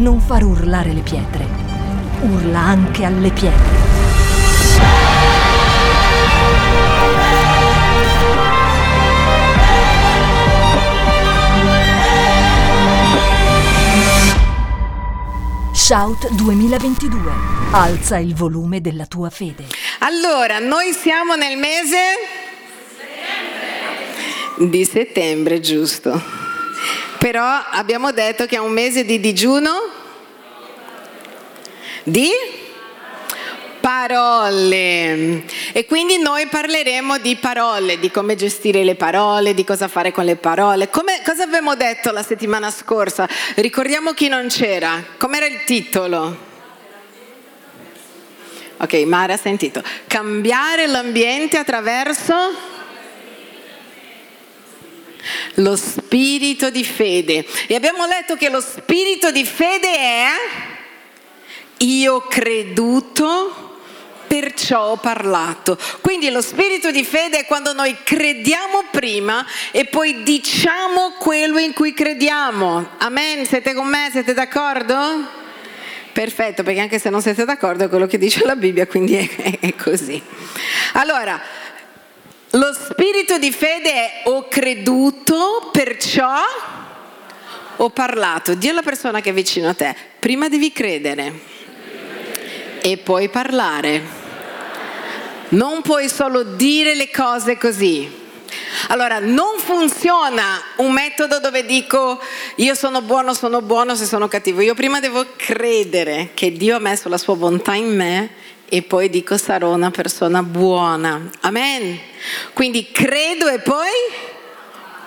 [0.00, 1.46] non far urlare le pietre.
[2.22, 3.88] Urla anche alle pietre.
[15.72, 17.18] Shout 2022.
[17.72, 19.66] Alza il volume della tua fede.
[19.98, 21.98] Allora, noi siamo nel mese
[24.56, 26.39] di settembre, giusto.
[27.20, 29.72] Però abbiamo detto che è un mese di digiuno
[32.02, 32.30] di
[33.78, 35.44] parole.
[35.72, 40.24] E quindi noi parleremo di parole, di come gestire le parole, di cosa fare con
[40.24, 40.88] le parole.
[40.88, 43.28] Come, cosa abbiamo detto la settimana scorsa?
[43.56, 45.04] Ricordiamo chi non c'era.
[45.18, 46.48] Com'era il titolo?
[48.78, 49.82] Ok, Mara ha sentito.
[50.06, 52.34] Cambiare l'ambiente attraverso
[55.54, 57.46] lo spirito di fede.
[57.66, 60.28] E abbiamo letto che lo spirito di fede è
[61.78, 63.68] io creduto
[64.30, 65.76] perciò ho parlato.
[66.00, 71.72] Quindi lo spirito di fede è quando noi crediamo prima e poi diciamo quello in
[71.72, 72.90] cui crediamo.
[72.98, 74.08] Amen, siete con me?
[74.12, 75.38] Siete d'accordo?
[76.12, 79.58] Perfetto, perché anche se non siete d'accordo è quello che dice la Bibbia, quindi è,
[79.58, 80.22] è così.
[80.92, 81.40] Allora,
[82.52, 86.34] lo spirito di fede è ho creduto, perciò
[87.76, 88.54] ho parlato.
[88.54, 91.32] Dio alla persona che è vicino a te, prima devi credere
[92.80, 94.18] e poi parlare.
[95.50, 98.18] Non puoi solo dire le cose così.
[98.88, 102.20] Allora, non funziona un metodo dove dico
[102.56, 104.60] io sono buono, sono buono se sono cattivo.
[104.60, 108.30] Io prima devo credere che Dio ha messo la sua bontà in me
[108.72, 111.28] e poi dico sarò una persona buona.
[111.40, 111.98] Amen.
[112.52, 113.90] Quindi credo e poi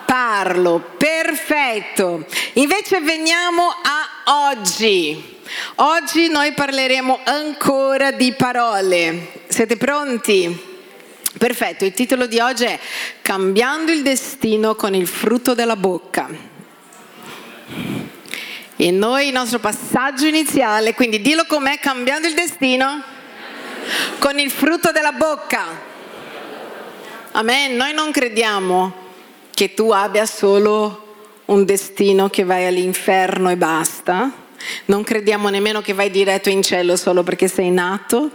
[0.05, 0.83] parlo.
[0.97, 2.25] Perfetto.
[2.53, 5.39] Invece veniamo a oggi.
[5.75, 9.43] Oggi noi parleremo ancora di parole.
[9.47, 10.71] Siete pronti?
[11.37, 12.77] Perfetto, il titolo di oggi è
[13.21, 16.29] Cambiando il destino con il frutto della bocca.
[18.75, 23.21] E noi il nostro passaggio iniziale, quindi dillo com'è cambiando il destino
[24.19, 25.91] con il frutto della bocca.
[27.31, 28.93] Amen, noi non crediamo
[29.53, 34.31] che tu abbia solo un destino che vai all'inferno e basta.
[34.85, 38.29] Non crediamo nemmeno che vai diretto in cielo solo perché sei nato.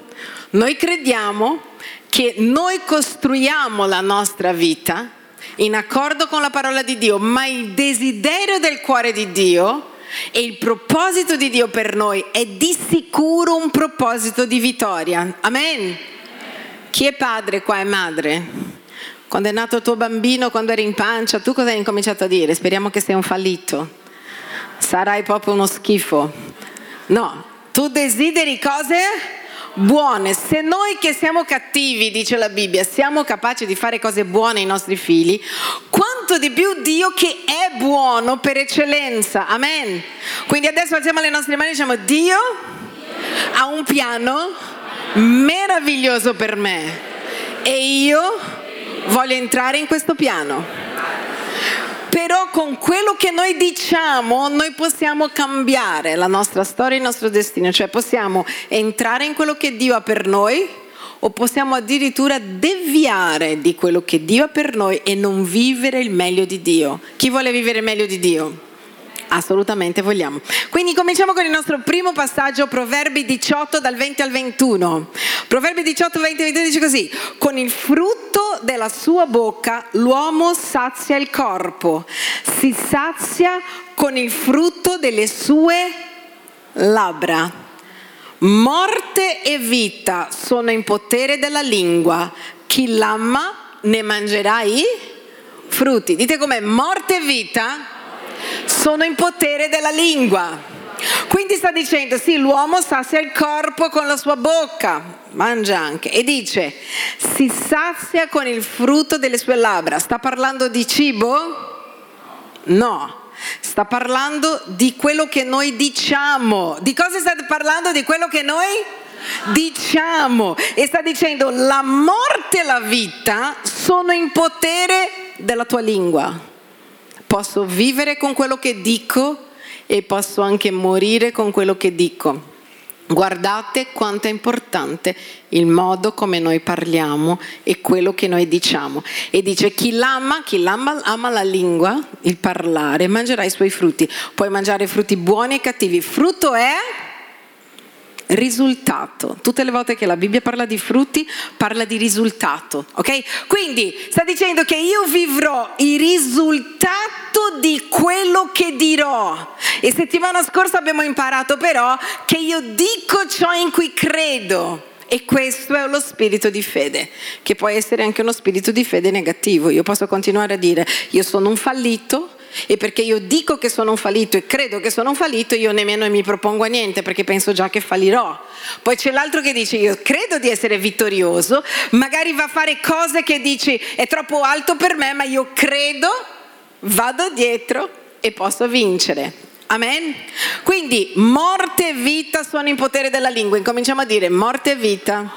[0.50, 1.60] Noi crediamo
[2.08, 5.10] che noi costruiamo la nostra vita
[5.56, 9.96] in accordo con la parola di Dio, ma il desiderio del cuore di Dio
[10.30, 15.38] e il proposito di Dio per noi è di sicuro un proposito di vittoria.
[15.40, 15.96] Amen.
[16.90, 18.76] Chi è padre qua è madre?
[19.28, 22.54] Quando è nato tuo bambino, quando eri in pancia, tu cosa hai incominciato a dire?
[22.54, 23.96] Speriamo che sia un fallito.
[24.78, 26.32] Sarai proprio uno schifo.
[27.06, 28.96] No, tu desideri cose
[29.78, 30.34] buone.
[30.34, 34.66] Se noi che siamo cattivi, dice la Bibbia, siamo capaci di fare cose buone ai
[34.66, 35.40] nostri figli,
[35.88, 39.46] quanto di più Dio che è buono per eccellenza.
[39.46, 40.02] Amen.
[40.46, 42.36] Quindi adesso alziamo le nostre mani e diciamo Dio
[43.54, 44.52] ha un piano
[45.14, 47.00] meraviglioso per me
[47.62, 48.38] e io
[49.06, 50.87] voglio entrare in questo piano.
[52.10, 57.28] Però con quello che noi diciamo noi possiamo cambiare la nostra storia e il nostro
[57.28, 60.66] destino, cioè possiamo entrare in quello che Dio ha per noi
[61.20, 66.10] o possiamo addirittura deviare di quello che Dio ha per noi e non vivere il
[66.10, 67.00] meglio di Dio.
[67.16, 68.66] Chi vuole vivere il meglio di Dio?
[69.28, 70.40] Assolutamente vogliamo.
[70.70, 75.10] Quindi cominciamo con il nostro primo passaggio, Proverbi 18 dal 20 al 21.
[75.46, 81.30] Proverbi 18, 20 21 dice così, con il frutto della sua bocca l'uomo sazia il
[81.30, 82.06] corpo,
[82.58, 83.60] si sazia
[83.94, 85.92] con il frutto delle sue
[86.72, 87.66] labbra.
[88.38, 92.32] Morte e vita sono in potere della lingua,
[92.66, 93.52] chi l'ama
[93.82, 94.84] ne mangerà i
[95.66, 96.14] frutti.
[96.16, 97.96] Dite com'è, morte e vita
[98.64, 100.76] sono in potere della lingua.
[101.28, 106.24] Quindi sta dicendo, sì, l'uomo sazia il corpo con la sua bocca, mangia anche, e
[106.24, 106.74] dice,
[107.16, 109.98] si sazia con il frutto delle sue labbra.
[109.98, 111.66] Sta parlando di cibo?
[112.64, 113.30] No,
[113.60, 116.78] sta parlando di quello che noi diciamo.
[116.80, 117.92] Di cosa sta parlando?
[117.92, 118.66] Di quello che noi
[119.52, 120.56] diciamo.
[120.74, 126.56] E sta dicendo, la morte e la vita sono in potere della tua lingua.
[127.28, 129.48] Posso vivere con quello che dico
[129.84, 132.56] e posso anche morire con quello che dico.
[133.06, 135.14] Guardate quanto è importante
[135.50, 139.02] il modo come noi parliamo e quello che noi diciamo.
[139.28, 144.08] E dice chi l'ama, chi l'ama ama la lingua, il parlare, mangerà i suoi frutti.
[144.34, 146.00] Puoi mangiare frutti buoni e cattivi.
[146.00, 146.72] Frutto è
[148.28, 149.36] risultato.
[149.42, 153.46] Tutte le volte che la Bibbia parla di frutti, parla di risultato, ok?
[153.46, 159.54] Quindi sta dicendo che io vivrò il risultato di quello che dirò.
[159.80, 164.86] E settimana scorsa abbiamo imparato però che io dico ciò in cui credo.
[165.10, 167.08] E questo è lo spirito di fede,
[167.42, 169.70] che può essere anche uno spirito di fede negativo.
[169.70, 173.92] Io posso continuare a dire io sono un fallito, e perché io dico che sono
[173.92, 177.24] un fallito e credo che sono un fallito, io nemmeno mi propongo a niente perché
[177.24, 178.38] penso già che fallirò.
[178.82, 183.22] Poi c'è l'altro che dice io credo di essere vittorioso, magari va a fare cose
[183.22, 186.08] che dici è troppo alto per me, ma io credo,
[186.80, 187.88] vado dietro
[188.20, 189.46] e posso vincere.
[189.70, 190.14] Amen?
[190.62, 193.58] Quindi morte e vita sono in potere della lingua.
[193.58, 195.30] Incominciamo a dire morte e vita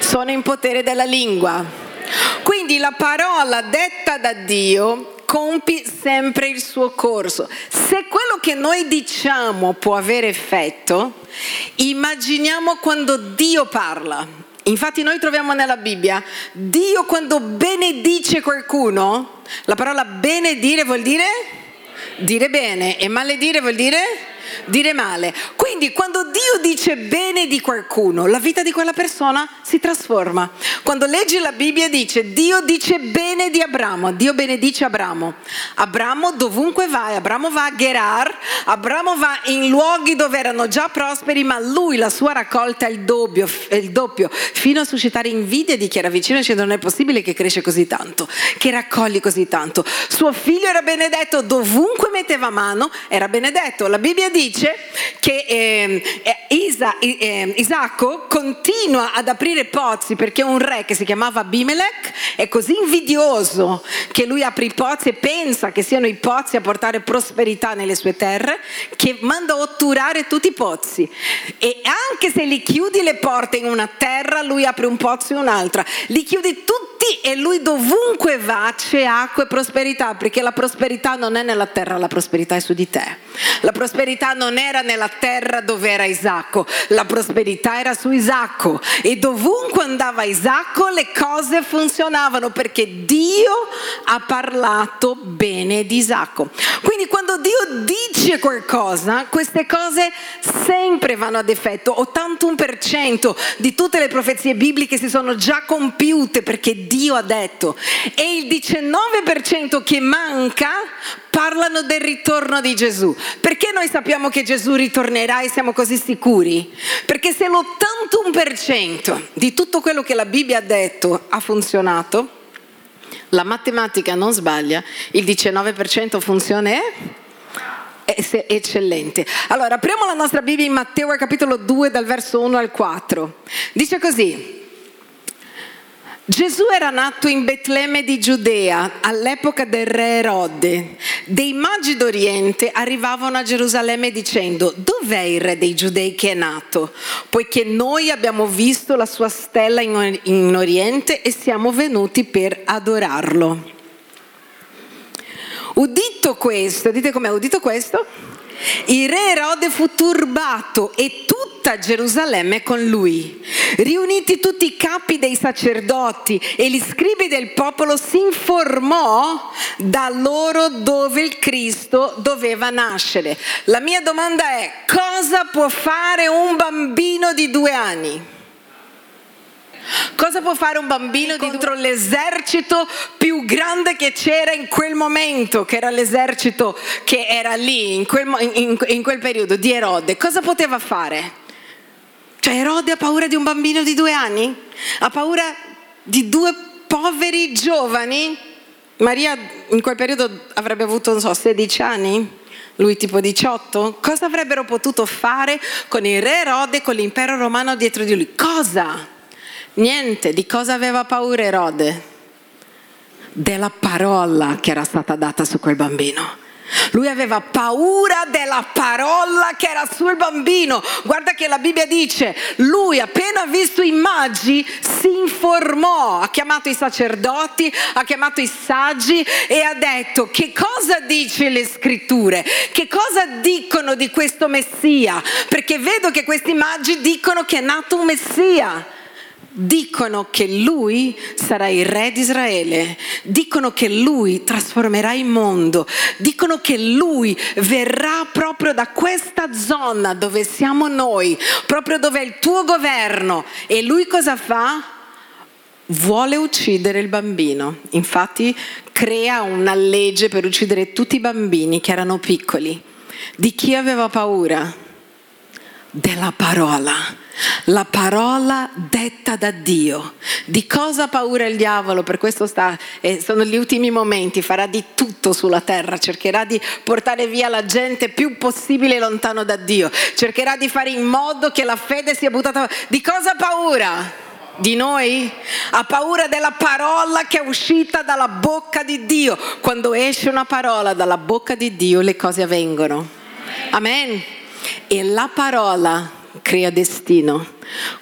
[0.00, 1.64] sono in potere della lingua.
[2.42, 7.48] Quindi la parola detta da Dio compi sempre il suo corso.
[7.68, 11.12] Se quello che noi diciamo può avere effetto,
[11.76, 14.26] immaginiamo quando Dio parla.
[14.64, 16.22] Infatti noi troviamo nella Bibbia,
[16.52, 21.24] Dio quando benedice qualcuno, la parola benedire vuol dire
[22.16, 23.98] dire bene e maledire vuol dire
[24.66, 25.34] dire male.
[25.56, 30.50] Quindi quando Dio dice bene di qualcuno, la vita di quella persona si trasforma.
[30.82, 35.34] Quando leggi la Bibbia dice Dio dice bene di Abramo, Dio benedice Abramo.
[35.74, 41.44] Abramo dovunque va, Abramo va a Gerar, Abramo va in luoghi dove erano già prosperi,
[41.44, 45.76] ma lui la sua raccolta è il doppio, è il doppio fino a suscitare invidia
[45.76, 48.28] di chi era vicino dicendo non è possibile che cresce così tanto,
[48.58, 49.84] che raccogli così tanto.
[50.08, 53.86] Suo figlio era benedetto dovunque metteva mano, era benedetto.
[53.86, 54.74] La Bibbia dice dice
[55.20, 56.02] che eh,
[56.48, 62.48] Isa, eh, Isacco continua ad aprire pozzi perché un re che si chiamava Abimelech è
[62.48, 63.82] così invidioso
[64.12, 67.94] che lui apre i pozzi e pensa che siano i pozzi a portare prosperità nelle
[67.94, 68.58] sue terre
[68.96, 71.08] che manda otturare tutti i pozzi.
[71.58, 71.80] E
[72.10, 75.84] anche se li chiudi le porte in una terra lui apre un pozzo in un'altra.
[76.08, 81.36] Li chiudi tutti e lui dovunque va c'è acqua e prosperità perché la prosperità non
[81.36, 83.18] è nella terra la prosperità è su di te
[83.60, 89.16] la prosperità non era nella terra dove era Isacco, la prosperità era su Isacco e
[89.16, 93.52] dovunque andava Isacco le cose funzionavano perché Dio
[94.04, 96.50] ha parlato bene di Isacco.
[96.82, 101.94] Quindi quando Dio dice qualcosa, queste cose sempre vanno ad effetto.
[102.14, 107.76] 81% di tutte le profezie bibliche si sono già compiute perché Dio ha detto
[108.14, 110.70] e il 19% che manca
[111.30, 113.14] parlano del ritorno di Gesù.
[113.40, 116.72] Perché noi sappiamo che Gesù ritornerà e siamo così sicuri?
[117.04, 122.42] Perché se l'81% di tutto quello che la Bibbia ha detto ha funzionato,
[123.30, 124.82] la matematica non sbaglia,
[125.12, 126.82] il 19% funziona è
[128.46, 129.26] eccellente.
[129.48, 133.42] Allora, apriamo la nostra Bibbia in Matteo capitolo 2 dal verso 1 al 4.
[133.72, 134.62] Dice così.
[136.26, 140.96] Gesù era nato in Betlemme di Giudea all'epoca del re Erode.
[141.26, 146.94] Dei magi d'Oriente arrivavano a Gerusalemme dicendo dov'è il re dei giudei che è nato?
[147.28, 153.72] Poiché noi abbiamo visto la sua stella in, in Oriente e siamo venuti per adorarlo.
[155.74, 158.06] Udito questo, dite com'è udito questo?
[158.86, 163.42] Il re Erode fu turbato e tutta Gerusalemme con lui.
[163.76, 170.68] Riuniti tutti i capi dei sacerdoti e gli scribi del popolo, si informò da loro
[170.68, 173.36] dove il Cristo doveva nascere.
[173.64, 178.33] La mia domanda è, cosa può fare un bambino di due anni?
[180.16, 182.88] Cosa può fare un bambino contro l'esercito
[183.18, 188.26] più grande che c'era in quel momento, che era l'esercito che era lì in quel,
[188.54, 190.16] in, in quel periodo di Erode?
[190.16, 191.42] Cosa poteva fare?
[192.40, 194.54] Cioè Erode ha paura di un bambino di due anni?
[195.00, 195.44] Ha paura
[196.02, 196.54] di due
[196.86, 198.36] poveri giovani?
[198.98, 199.36] Maria
[199.68, 202.42] in quel periodo avrebbe avuto, non so, 16 anni?
[202.76, 208.02] lui tipo 18, cosa avrebbero potuto fare con il re Erode, con l'impero romano dietro
[208.02, 208.34] di lui?
[208.34, 209.13] Cosa?
[209.74, 212.12] Niente, di cosa aveva paura Erode?
[213.32, 216.42] Della parola che era stata data su quel bambino.
[216.92, 220.80] Lui aveva paura della parola che era sul bambino.
[221.02, 227.72] Guarda che la Bibbia dice, lui appena visto immagini si informò, ha chiamato i sacerdoti,
[227.94, 233.96] ha chiamato i saggi e ha detto che cosa dice le scritture, che cosa dicono
[233.96, 238.93] di questo Messia, perché vedo che questi immagini dicono che è nato un Messia
[239.56, 246.58] dicono che lui sarà il re di Israele, dicono che lui trasformerà il mondo, dicono
[246.60, 252.64] che lui verrà proprio da questa zona dove siamo noi, proprio dove è il tuo
[252.64, 253.44] governo.
[253.68, 254.82] E lui cosa fa?
[255.86, 257.76] Vuole uccidere il bambino.
[257.90, 258.56] Infatti
[258.90, 262.80] crea una legge per uccidere tutti i bambini che erano piccoli.
[263.36, 264.82] Di chi aveva paura?
[265.90, 267.22] Della parola
[267.64, 270.14] la parola detta da Dio.
[270.44, 272.02] Di cosa ha paura il diavolo?
[272.02, 276.60] Per questo sta, eh, sono gli ultimi momenti, farà di tutto sulla terra, cercherà di
[276.82, 281.64] portare via la gente più possibile lontano da Dio, cercherà di fare in modo che
[281.64, 282.68] la fede sia buttata.
[282.88, 284.22] Di cosa ha paura?
[284.56, 285.30] Di noi?
[285.70, 289.36] Ha paura della parola che è uscita dalla bocca di Dio.
[289.60, 293.08] Quando esce una parola dalla bocca di Dio le cose avvengono.
[293.70, 294.22] Amen.
[294.86, 297.46] E la parola crea destino.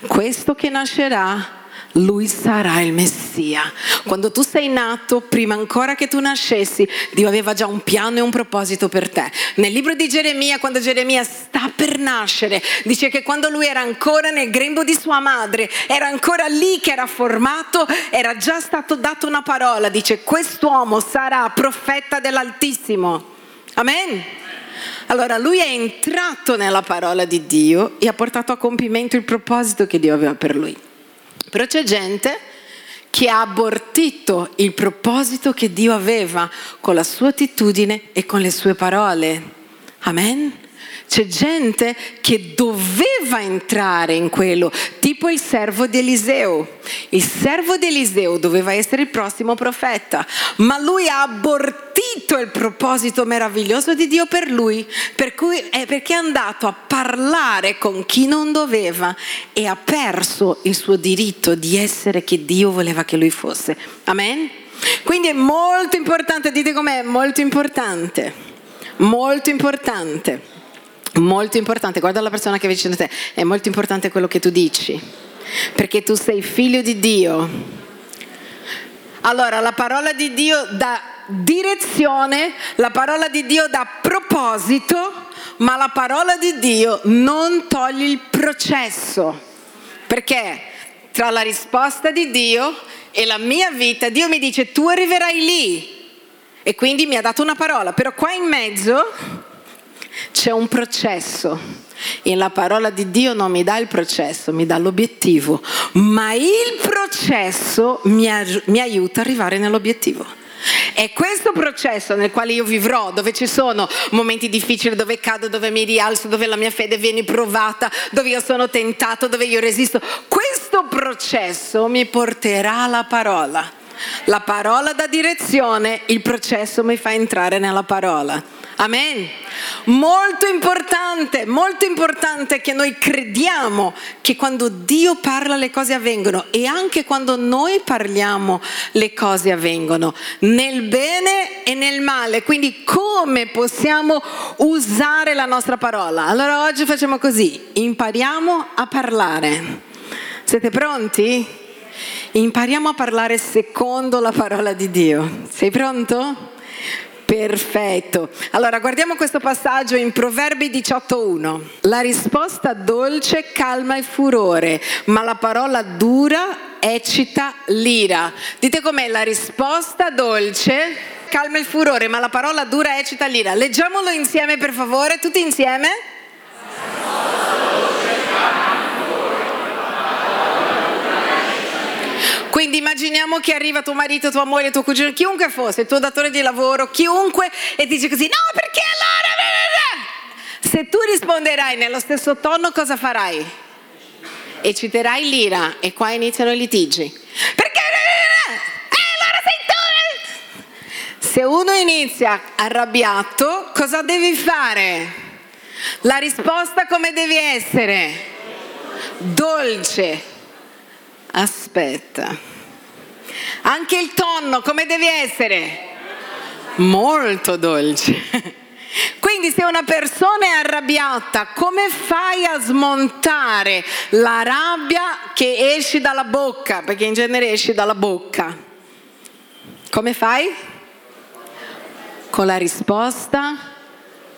[0.07, 1.61] Questo che nascerà
[1.97, 3.71] lui sarà il Messia.
[4.05, 8.21] Quando tu sei nato, prima ancora che tu nascessi, Dio aveva già un piano e
[8.21, 9.31] un proposito per te.
[9.57, 14.31] Nel libro di Geremia, quando Geremia sta per nascere, dice che quando lui era ancora
[14.31, 19.27] nel grembo di sua madre, era ancora lì che era formato, era già stato dato
[19.27, 23.31] una parola, dice quest'uomo sarà profeta dell'Altissimo.
[23.75, 24.41] Amen.
[25.07, 29.87] Allora lui è entrato nella parola di Dio e ha portato a compimento il proposito
[29.87, 30.77] che Dio aveva per lui.
[31.51, 32.39] Però c'è gente
[33.11, 38.51] che ha abortito il proposito che Dio aveva con la sua attitudine e con le
[38.51, 39.43] sue parole.
[40.01, 40.61] Amen.
[41.07, 44.73] C'è gente che doveva entrare in quello,
[45.23, 46.79] tipo il servo di Eliseo.
[47.11, 50.26] Il servo di Eliseo doveva essere il prossimo profeta,
[50.57, 56.14] ma lui ha abortito il proposito meraviglioso di Dio per lui, per cui è perché
[56.14, 59.14] è andato a parlare con chi non doveva
[59.52, 63.76] e ha perso il suo diritto di essere chi Dio voleva che lui fosse.
[64.05, 64.50] Amen?
[65.05, 68.35] Quindi è molto importante, dite com'è, molto importante,
[68.97, 70.62] molto importante
[71.14, 74.40] Molto importante, guarda la persona che è vicino a te, è molto importante quello che
[74.40, 74.99] tu dici,
[75.75, 77.49] perché tu sei figlio di Dio.
[79.23, 85.28] Allora, la parola di Dio dà direzione, la parola di Dio dà proposito,
[85.59, 89.38] ma la parola di Dio non toglie il processo,
[90.07, 90.61] perché?
[91.12, 92.75] Tra la risposta di Dio
[93.11, 96.00] e la mia vita, Dio mi dice tu arriverai lì.
[96.62, 99.04] E quindi mi ha dato una parola, però qua in mezzo
[100.33, 101.59] c'è un processo
[102.23, 106.78] e la parola di Dio non mi dà il processo, mi dà l'obiettivo, ma il
[106.81, 108.28] processo mi,
[108.66, 110.40] mi aiuta ad arrivare nell'obiettivo.
[110.95, 115.71] È questo processo nel quale io vivrò, dove ci sono momenti difficili, dove cado, dove
[115.71, 120.00] mi rialzo, dove la mia fede viene provata, dove io sono tentato, dove io resisto.
[120.28, 123.81] Questo processo mi porterà alla parola.
[124.26, 128.62] La parola dà direzione, il processo mi fa entrare nella parola.
[128.83, 129.29] Amen.
[129.85, 136.67] Molto importante, molto importante che noi crediamo che quando Dio parla le cose avvengono e
[136.67, 138.61] anche quando noi parliamo
[138.93, 142.43] le cose avvengono, nel bene e nel male.
[142.43, 144.21] Quindi come possiamo
[144.57, 146.27] usare la nostra parola?
[146.27, 149.83] Allora oggi facciamo così, impariamo a parlare.
[150.43, 151.47] Siete pronti?
[152.33, 155.43] Impariamo a parlare secondo la parola di Dio.
[155.49, 156.51] Sei pronto?
[157.35, 158.29] Perfetto.
[158.51, 161.61] Allora guardiamo questo passaggio in Proverbi 18.1.
[161.89, 168.31] La risposta dolce calma il furore, ma la parola dura eccita l'ira.
[168.59, 170.95] Dite com'è la risposta dolce
[171.31, 173.55] calma il furore, ma la parola dura eccita l'ira.
[173.55, 175.89] Leggiamolo insieme per favore, tutti insieme.
[182.52, 186.28] Quindi immaginiamo che arriva tuo marito, tua moglie, tuo cugino, chiunque fosse, il tuo datore
[186.28, 189.32] di lavoro, chiunque, e dice così, no perché allora...
[190.61, 193.42] Se tu risponderai nello stesso tono, cosa farai?
[194.61, 197.11] E citerai l'ira e qua iniziano i litigi.
[197.54, 197.80] Perché...
[197.80, 198.61] Eh,
[199.23, 201.26] allora sei tu!
[201.26, 205.11] Se uno inizia arrabbiato, cosa devi fare?
[206.02, 208.12] La risposta come devi essere?
[209.16, 210.32] Dolce
[211.33, 212.37] Aspetta.
[213.62, 215.79] Anche il tonno come deve essere?
[216.77, 218.15] Molto dolce.
[219.19, 226.25] Quindi se una persona è arrabbiata, come fai a smontare la rabbia che esce dalla
[226.25, 226.83] bocca?
[226.83, 228.55] Perché in genere esce dalla bocca.
[229.91, 230.55] Come fai?
[232.29, 233.57] Con la risposta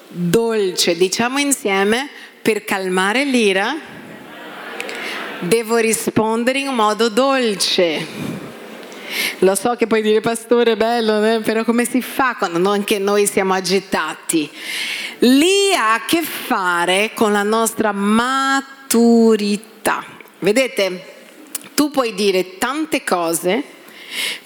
[0.07, 0.97] dolce.
[0.97, 2.09] Diciamo insieme,
[2.41, 3.75] per calmare l'ira,
[5.45, 8.07] devo rispondere in modo dolce.
[9.39, 11.41] Lo so che puoi dire pastore è bello, eh?
[11.41, 14.51] però come si fa quando anche noi siamo agitati?
[15.19, 19.63] Lì ha a che fare con la nostra maturità.
[20.41, 21.13] Vedete,
[21.75, 23.63] tu puoi dire tante cose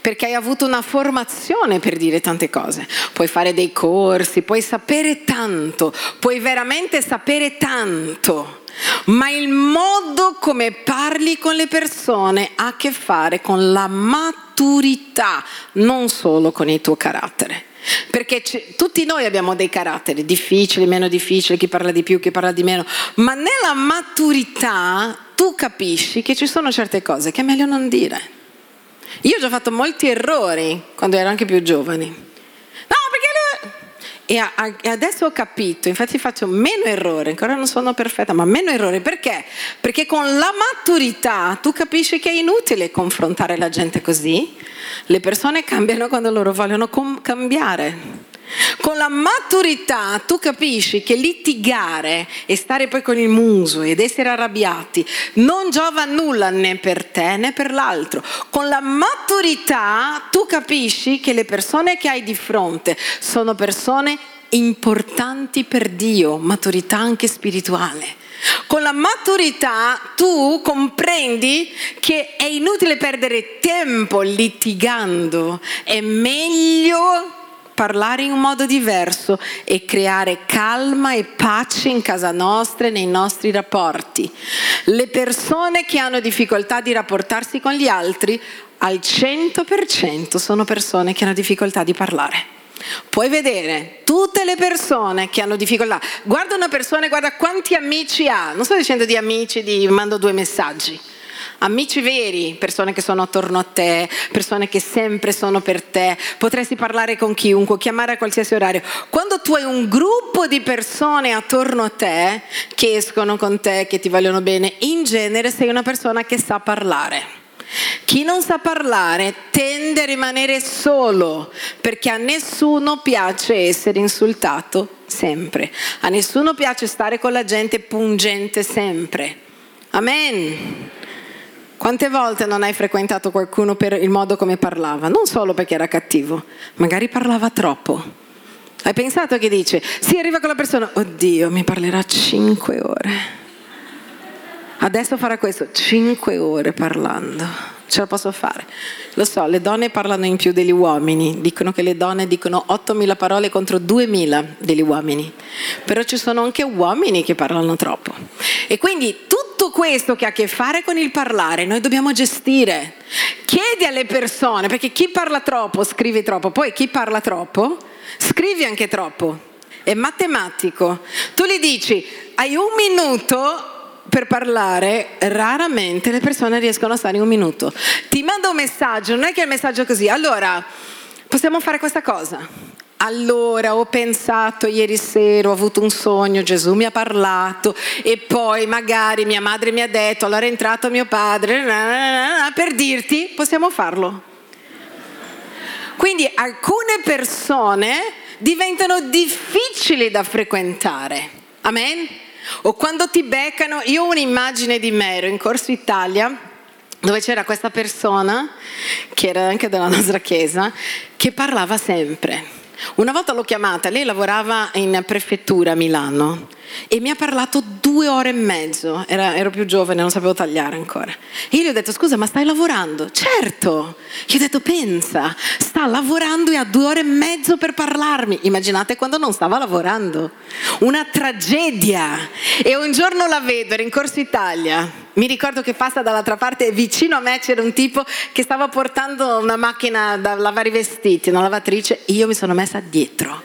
[0.00, 2.87] perché hai avuto una formazione per dire tante cose.
[3.12, 8.57] Puoi fare dei corsi, puoi sapere tanto, puoi veramente sapere tanto
[9.06, 15.44] ma il modo come parli con le persone ha a che fare con la maturità,
[15.73, 17.64] non solo con il tuo carattere.
[18.11, 18.42] Perché
[18.76, 22.62] tutti noi abbiamo dei caratteri difficili, meno difficili, chi parla di più, chi parla di
[22.62, 22.85] meno,
[23.16, 28.37] ma nella maturità tu capisci che ci sono certe cose che è meglio non dire.
[29.23, 32.26] Io ho già fatto molti errori quando ero anche più giovane
[34.30, 38.44] e, a, a, adesso ho capito, infatti faccio meno errori, ancora non sono perfetta, ma
[38.44, 39.00] meno errori.
[39.00, 39.42] Perché?
[39.80, 44.54] Perché con la maturità tu capisci che è inutile confrontare la gente così.
[45.06, 48.26] Le persone cambiano quando loro vogliono com- cambiare.
[48.80, 54.30] Con la maturità tu capisci che litigare e stare poi con il muso ed essere
[54.30, 58.23] arrabbiati non giova nulla né per te né per l'altro.
[58.49, 64.17] Con la maturità tu capisci che le persone che hai di fronte sono persone
[64.50, 68.17] importanti per Dio, maturità anche spirituale.
[68.67, 77.37] Con la maturità tu comprendi che è inutile perdere tempo litigando, è meglio
[77.75, 83.07] parlare in un modo diverso e creare calma e pace in casa nostra e nei
[83.07, 84.28] nostri rapporti.
[84.87, 88.40] Le persone che hanno difficoltà di rapportarsi con gli altri
[88.78, 92.57] al 100% sono persone che hanno difficoltà di parlare.
[93.08, 96.00] Puoi vedere tutte le persone che hanno difficoltà.
[96.23, 98.52] Guarda una persona e guarda quanti amici ha.
[98.52, 101.00] Non sto dicendo di amici, di mando due messaggi
[101.58, 106.76] amici veri, persone che sono attorno a te, persone che sempre sono per te, potresti
[106.76, 108.82] parlare con chiunque, chiamare a qualsiasi orario.
[109.11, 112.42] Quando tu hai un gruppo di persone attorno a te
[112.75, 116.61] che escono con te, che ti vogliono bene, in genere sei una persona che sa
[116.61, 117.37] parlare.
[118.04, 125.71] Chi non sa parlare tende a rimanere solo perché a nessuno piace essere insultato sempre,
[126.00, 129.37] a nessuno piace stare con la gente pungente sempre.
[129.91, 130.91] Amen.
[131.76, 135.09] Quante volte non hai frequentato qualcuno per il modo come parlava?
[135.09, 136.45] Non solo perché era cattivo,
[136.76, 138.02] magari parlava troppo.
[138.83, 143.47] Hai pensato che dice, si arriva con la persona, oddio, mi parlerà cinque ore.
[144.78, 147.45] Adesso farà questo, cinque ore parlando.
[147.88, 148.67] Ce la posso fare.
[149.14, 153.17] Lo so, le donne parlano in più degli uomini, dicono che le donne dicono 8.000
[153.17, 155.32] parole contro 2.000 degli uomini,
[155.84, 158.12] però ci sono anche uomini che parlano troppo.
[158.67, 162.12] E quindi tu tutto questo che ha a che fare con il parlare noi dobbiamo
[162.12, 162.95] gestire.
[163.45, 167.76] Chiedi alle persone, perché chi parla troppo scrive troppo, poi chi parla troppo
[168.19, 169.47] scrive anche troppo.
[169.82, 171.00] È matematico.
[171.34, 173.77] Tu gli dici, hai un minuto
[174.08, 177.73] per parlare, raramente le persone riescono a stare in un minuto.
[178.08, 180.08] Ti mando un messaggio, non è che il messaggio è così.
[180.08, 180.64] Allora,
[181.26, 186.84] possiamo fare questa cosa allora ho pensato ieri sera, ho avuto un sogno, Gesù mi
[186.84, 191.62] ha parlato e poi magari mia madre mi ha detto, allora è entrato mio padre,
[192.54, 194.23] per dirti possiamo farlo.
[195.97, 198.00] Quindi alcune persone
[198.38, 201.30] diventano difficili da frequentare.
[201.62, 202.08] Amen?
[202.63, 206.37] O quando ti beccano, io ho un'immagine di me, ero in Corso Italia,
[207.00, 208.50] dove c'era questa persona,
[209.15, 210.73] che era anche della nostra chiesa,
[211.17, 212.57] che parlava sempre
[212.97, 218.08] una volta l'ho chiamata, lei lavorava in prefettura a Milano e mi ha parlato due
[218.08, 221.12] ore e mezzo, Era, ero più giovane, non sapevo tagliare ancora.
[221.49, 223.10] E io gli ho detto, scusa, ma stai lavorando?
[223.10, 223.97] Certo!
[224.26, 228.41] Gli ho detto, pensa, sta lavorando e ha due ore e mezzo per parlarmi.
[228.43, 230.30] Immaginate quando non stava lavorando.
[230.80, 232.28] Una tragedia.
[232.62, 236.67] E un giorno la vedo, era in Corso Italia, mi ricordo che passa dall'altra parte
[236.67, 240.73] e vicino a me c'era un tipo che stava portando una macchina da lavare i
[240.73, 243.43] vestiti, una lavatrice, io mi sono messa dietro.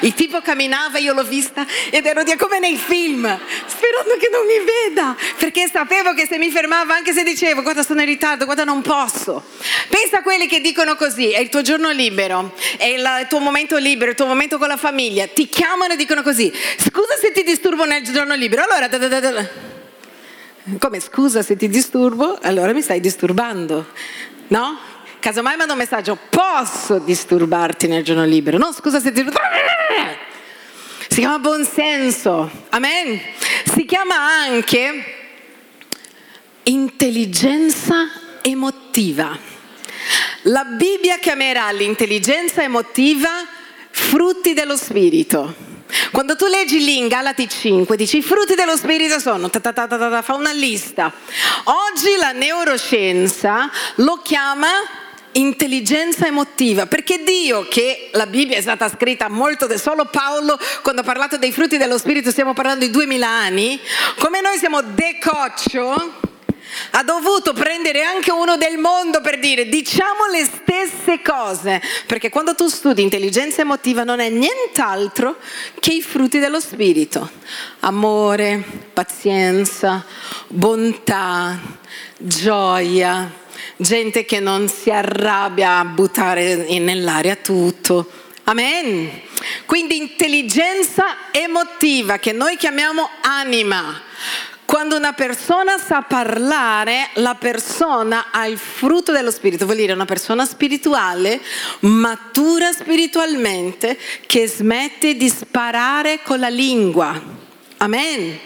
[0.00, 3.22] Il tipo camminava, io l'ho vista ed ero di come nei film,
[3.66, 7.82] sperando che non mi veda, perché sapevo che se mi fermava, anche se dicevo guarda
[7.82, 9.42] sono in ritardo, guarda non posso.
[9.88, 13.76] Pensa a quelli che dicono così, è il tuo giorno libero, è il tuo momento
[13.78, 17.42] libero, il tuo momento con la famiglia, ti chiamano e dicono così, scusa se ti
[17.42, 18.88] disturbo nel giorno libero, allora...
[18.88, 19.72] Da, da, da,
[20.78, 23.86] come scusa se ti disturbo, allora mi stai disturbando,
[24.48, 24.78] no?
[25.18, 28.58] Casomai mando un messaggio, posso disturbarti nel giorno libero?
[28.58, 29.24] No, scusa se ti...
[31.08, 33.20] Si chiama buonsenso, amen?
[33.72, 35.14] Si chiama anche
[36.64, 38.08] intelligenza
[38.40, 39.38] emotiva.
[40.42, 43.30] La Bibbia chiamerà l'intelligenza emotiva
[43.90, 45.73] frutti dello spirito.
[46.10, 49.72] Quando tu leggi lì in Galati 5, dici i frutti dello Spirito sono, ta ta
[49.72, 51.12] ta fa una lista.
[51.64, 54.68] Oggi la neuroscienza lo chiama
[55.34, 61.04] intelligenza emotiva, perché Dio, che la Bibbia è stata scritta molto, solo Paolo quando ha
[61.04, 63.80] parlato dei frutti dello Spirito, stiamo parlando di duemila anni,
[64.18, 66.32] come noi siamo decoccio,
[66.90, 72.54] ha dovuto prendere anche uno del mondo per dire diciamo le stesse cose, perché quando
[72.54, 75.36] tu studi intelligenza emotiva non è nient'altro
[75.80, 77.30] che i frutti dello spirito,
[77.80, 80.04] amore, pazienza,
[80.48, 81.58] bontà,
[82.18, 83.30] gioia,
[83.76, 88.10] gente che non si arrabbia a buttare nell'aria tutto.
[88.44, 89.22] Amen.
[89.64, 94.02] Quindi intelligenza emotiva che noi chiamiamo anima
[94.74, 100.04] quando una persona sa parlare, la persona ha il frutto dello spirito, vuol dire una
[100.04, 101.40] persona spirituale,
[101.82, 107.22] matura spiritualmente, che smette di sparare con la lingua.
[107.76, 108.36] Amen.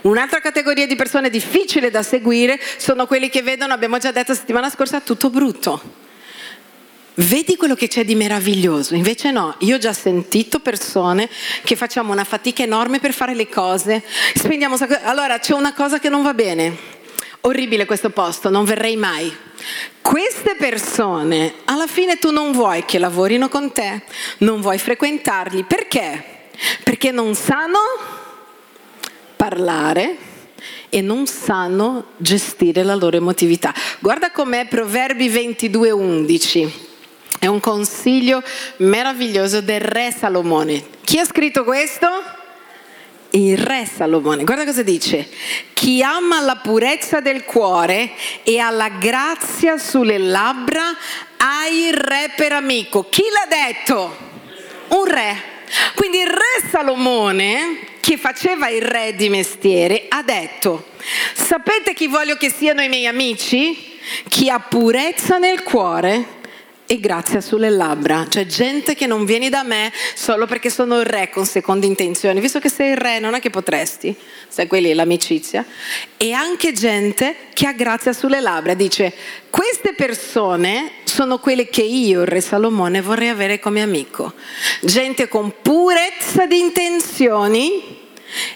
[0.00, 4.70] Un'altra categoria di persone difficile da seguire sono quelli che vedono, abbiamo già detto settimana
[4.70, 6.07] scorsa, tutto brutto
[7.18, 8.94] vedi quello che c'è di meraviglioso.
[8.94, 11.28] Invece no, io ho già sentito persone
[11.64, 14.02] che facciamo una fatica enorme per fare le cose,
[14.34, 16.96] spendiamo allora c'è una cosa che non va bene.
[17.42, 19.34] Orribile questo posto, non verrei mai.
[20.02, 24.02] Queste persone, alla fine tu non vuoi che lavorino con te,
[24.38, 25.62] non vuoi frequentarli.
[25.62, 26.50] Perché?
[26.82, 27.78] Perché non sanno
[29.36, 30.16] parlare
[30.88, 33.72] e non sanno gestire la loro emotività.
[34.00, 36.87] Guarda com'è Proverbi 22:11.
[37.38, 38.42] È un consiglio
[38.78, 40.84] meraviglioso del re Salomone.
[41.04, 42.08] Chi ha scritto questo?
[43.30, 44.42] Il re Salomone.
[44.42, 45.28] Guarda cosa dice.
[45.72, 48.10] Chi ama la purezza del cuore
[48.42, 50.82] e ha la grazia sulle labbra
[51.36, 53.08] ha il re per amico.
[53.08, 54.16] Chi l'ha detto?
[54.88, 55.42] Un re.
[55.94, 60.88] Quindi il re Salomone, che faceva il re di mestiere, ha detto,
[61.34, 63.96] sapete chi voglio che siano i miei amici?
[64.28, 66.37] Chi ha purezza nel cuore
[66.90, 68.24] e grazia sulle labbra.
[68.26, 72.40] C'è gente che non vieni da me solo perché sono il re con seconde intenzioni,
[72.40, 74.16] visto che sei il re non è che potresti,
[74.48, 75.66] sai quelli l'amicizia.
[76.16, 79.12] E anche gente che ha grazia sulle labbra, dice
[79.50, 84.32] queste persone sono quelle che io, il re Salomone, vorrei avere come amico.
[84.80, 87.97] Gente con purezza di intenzioni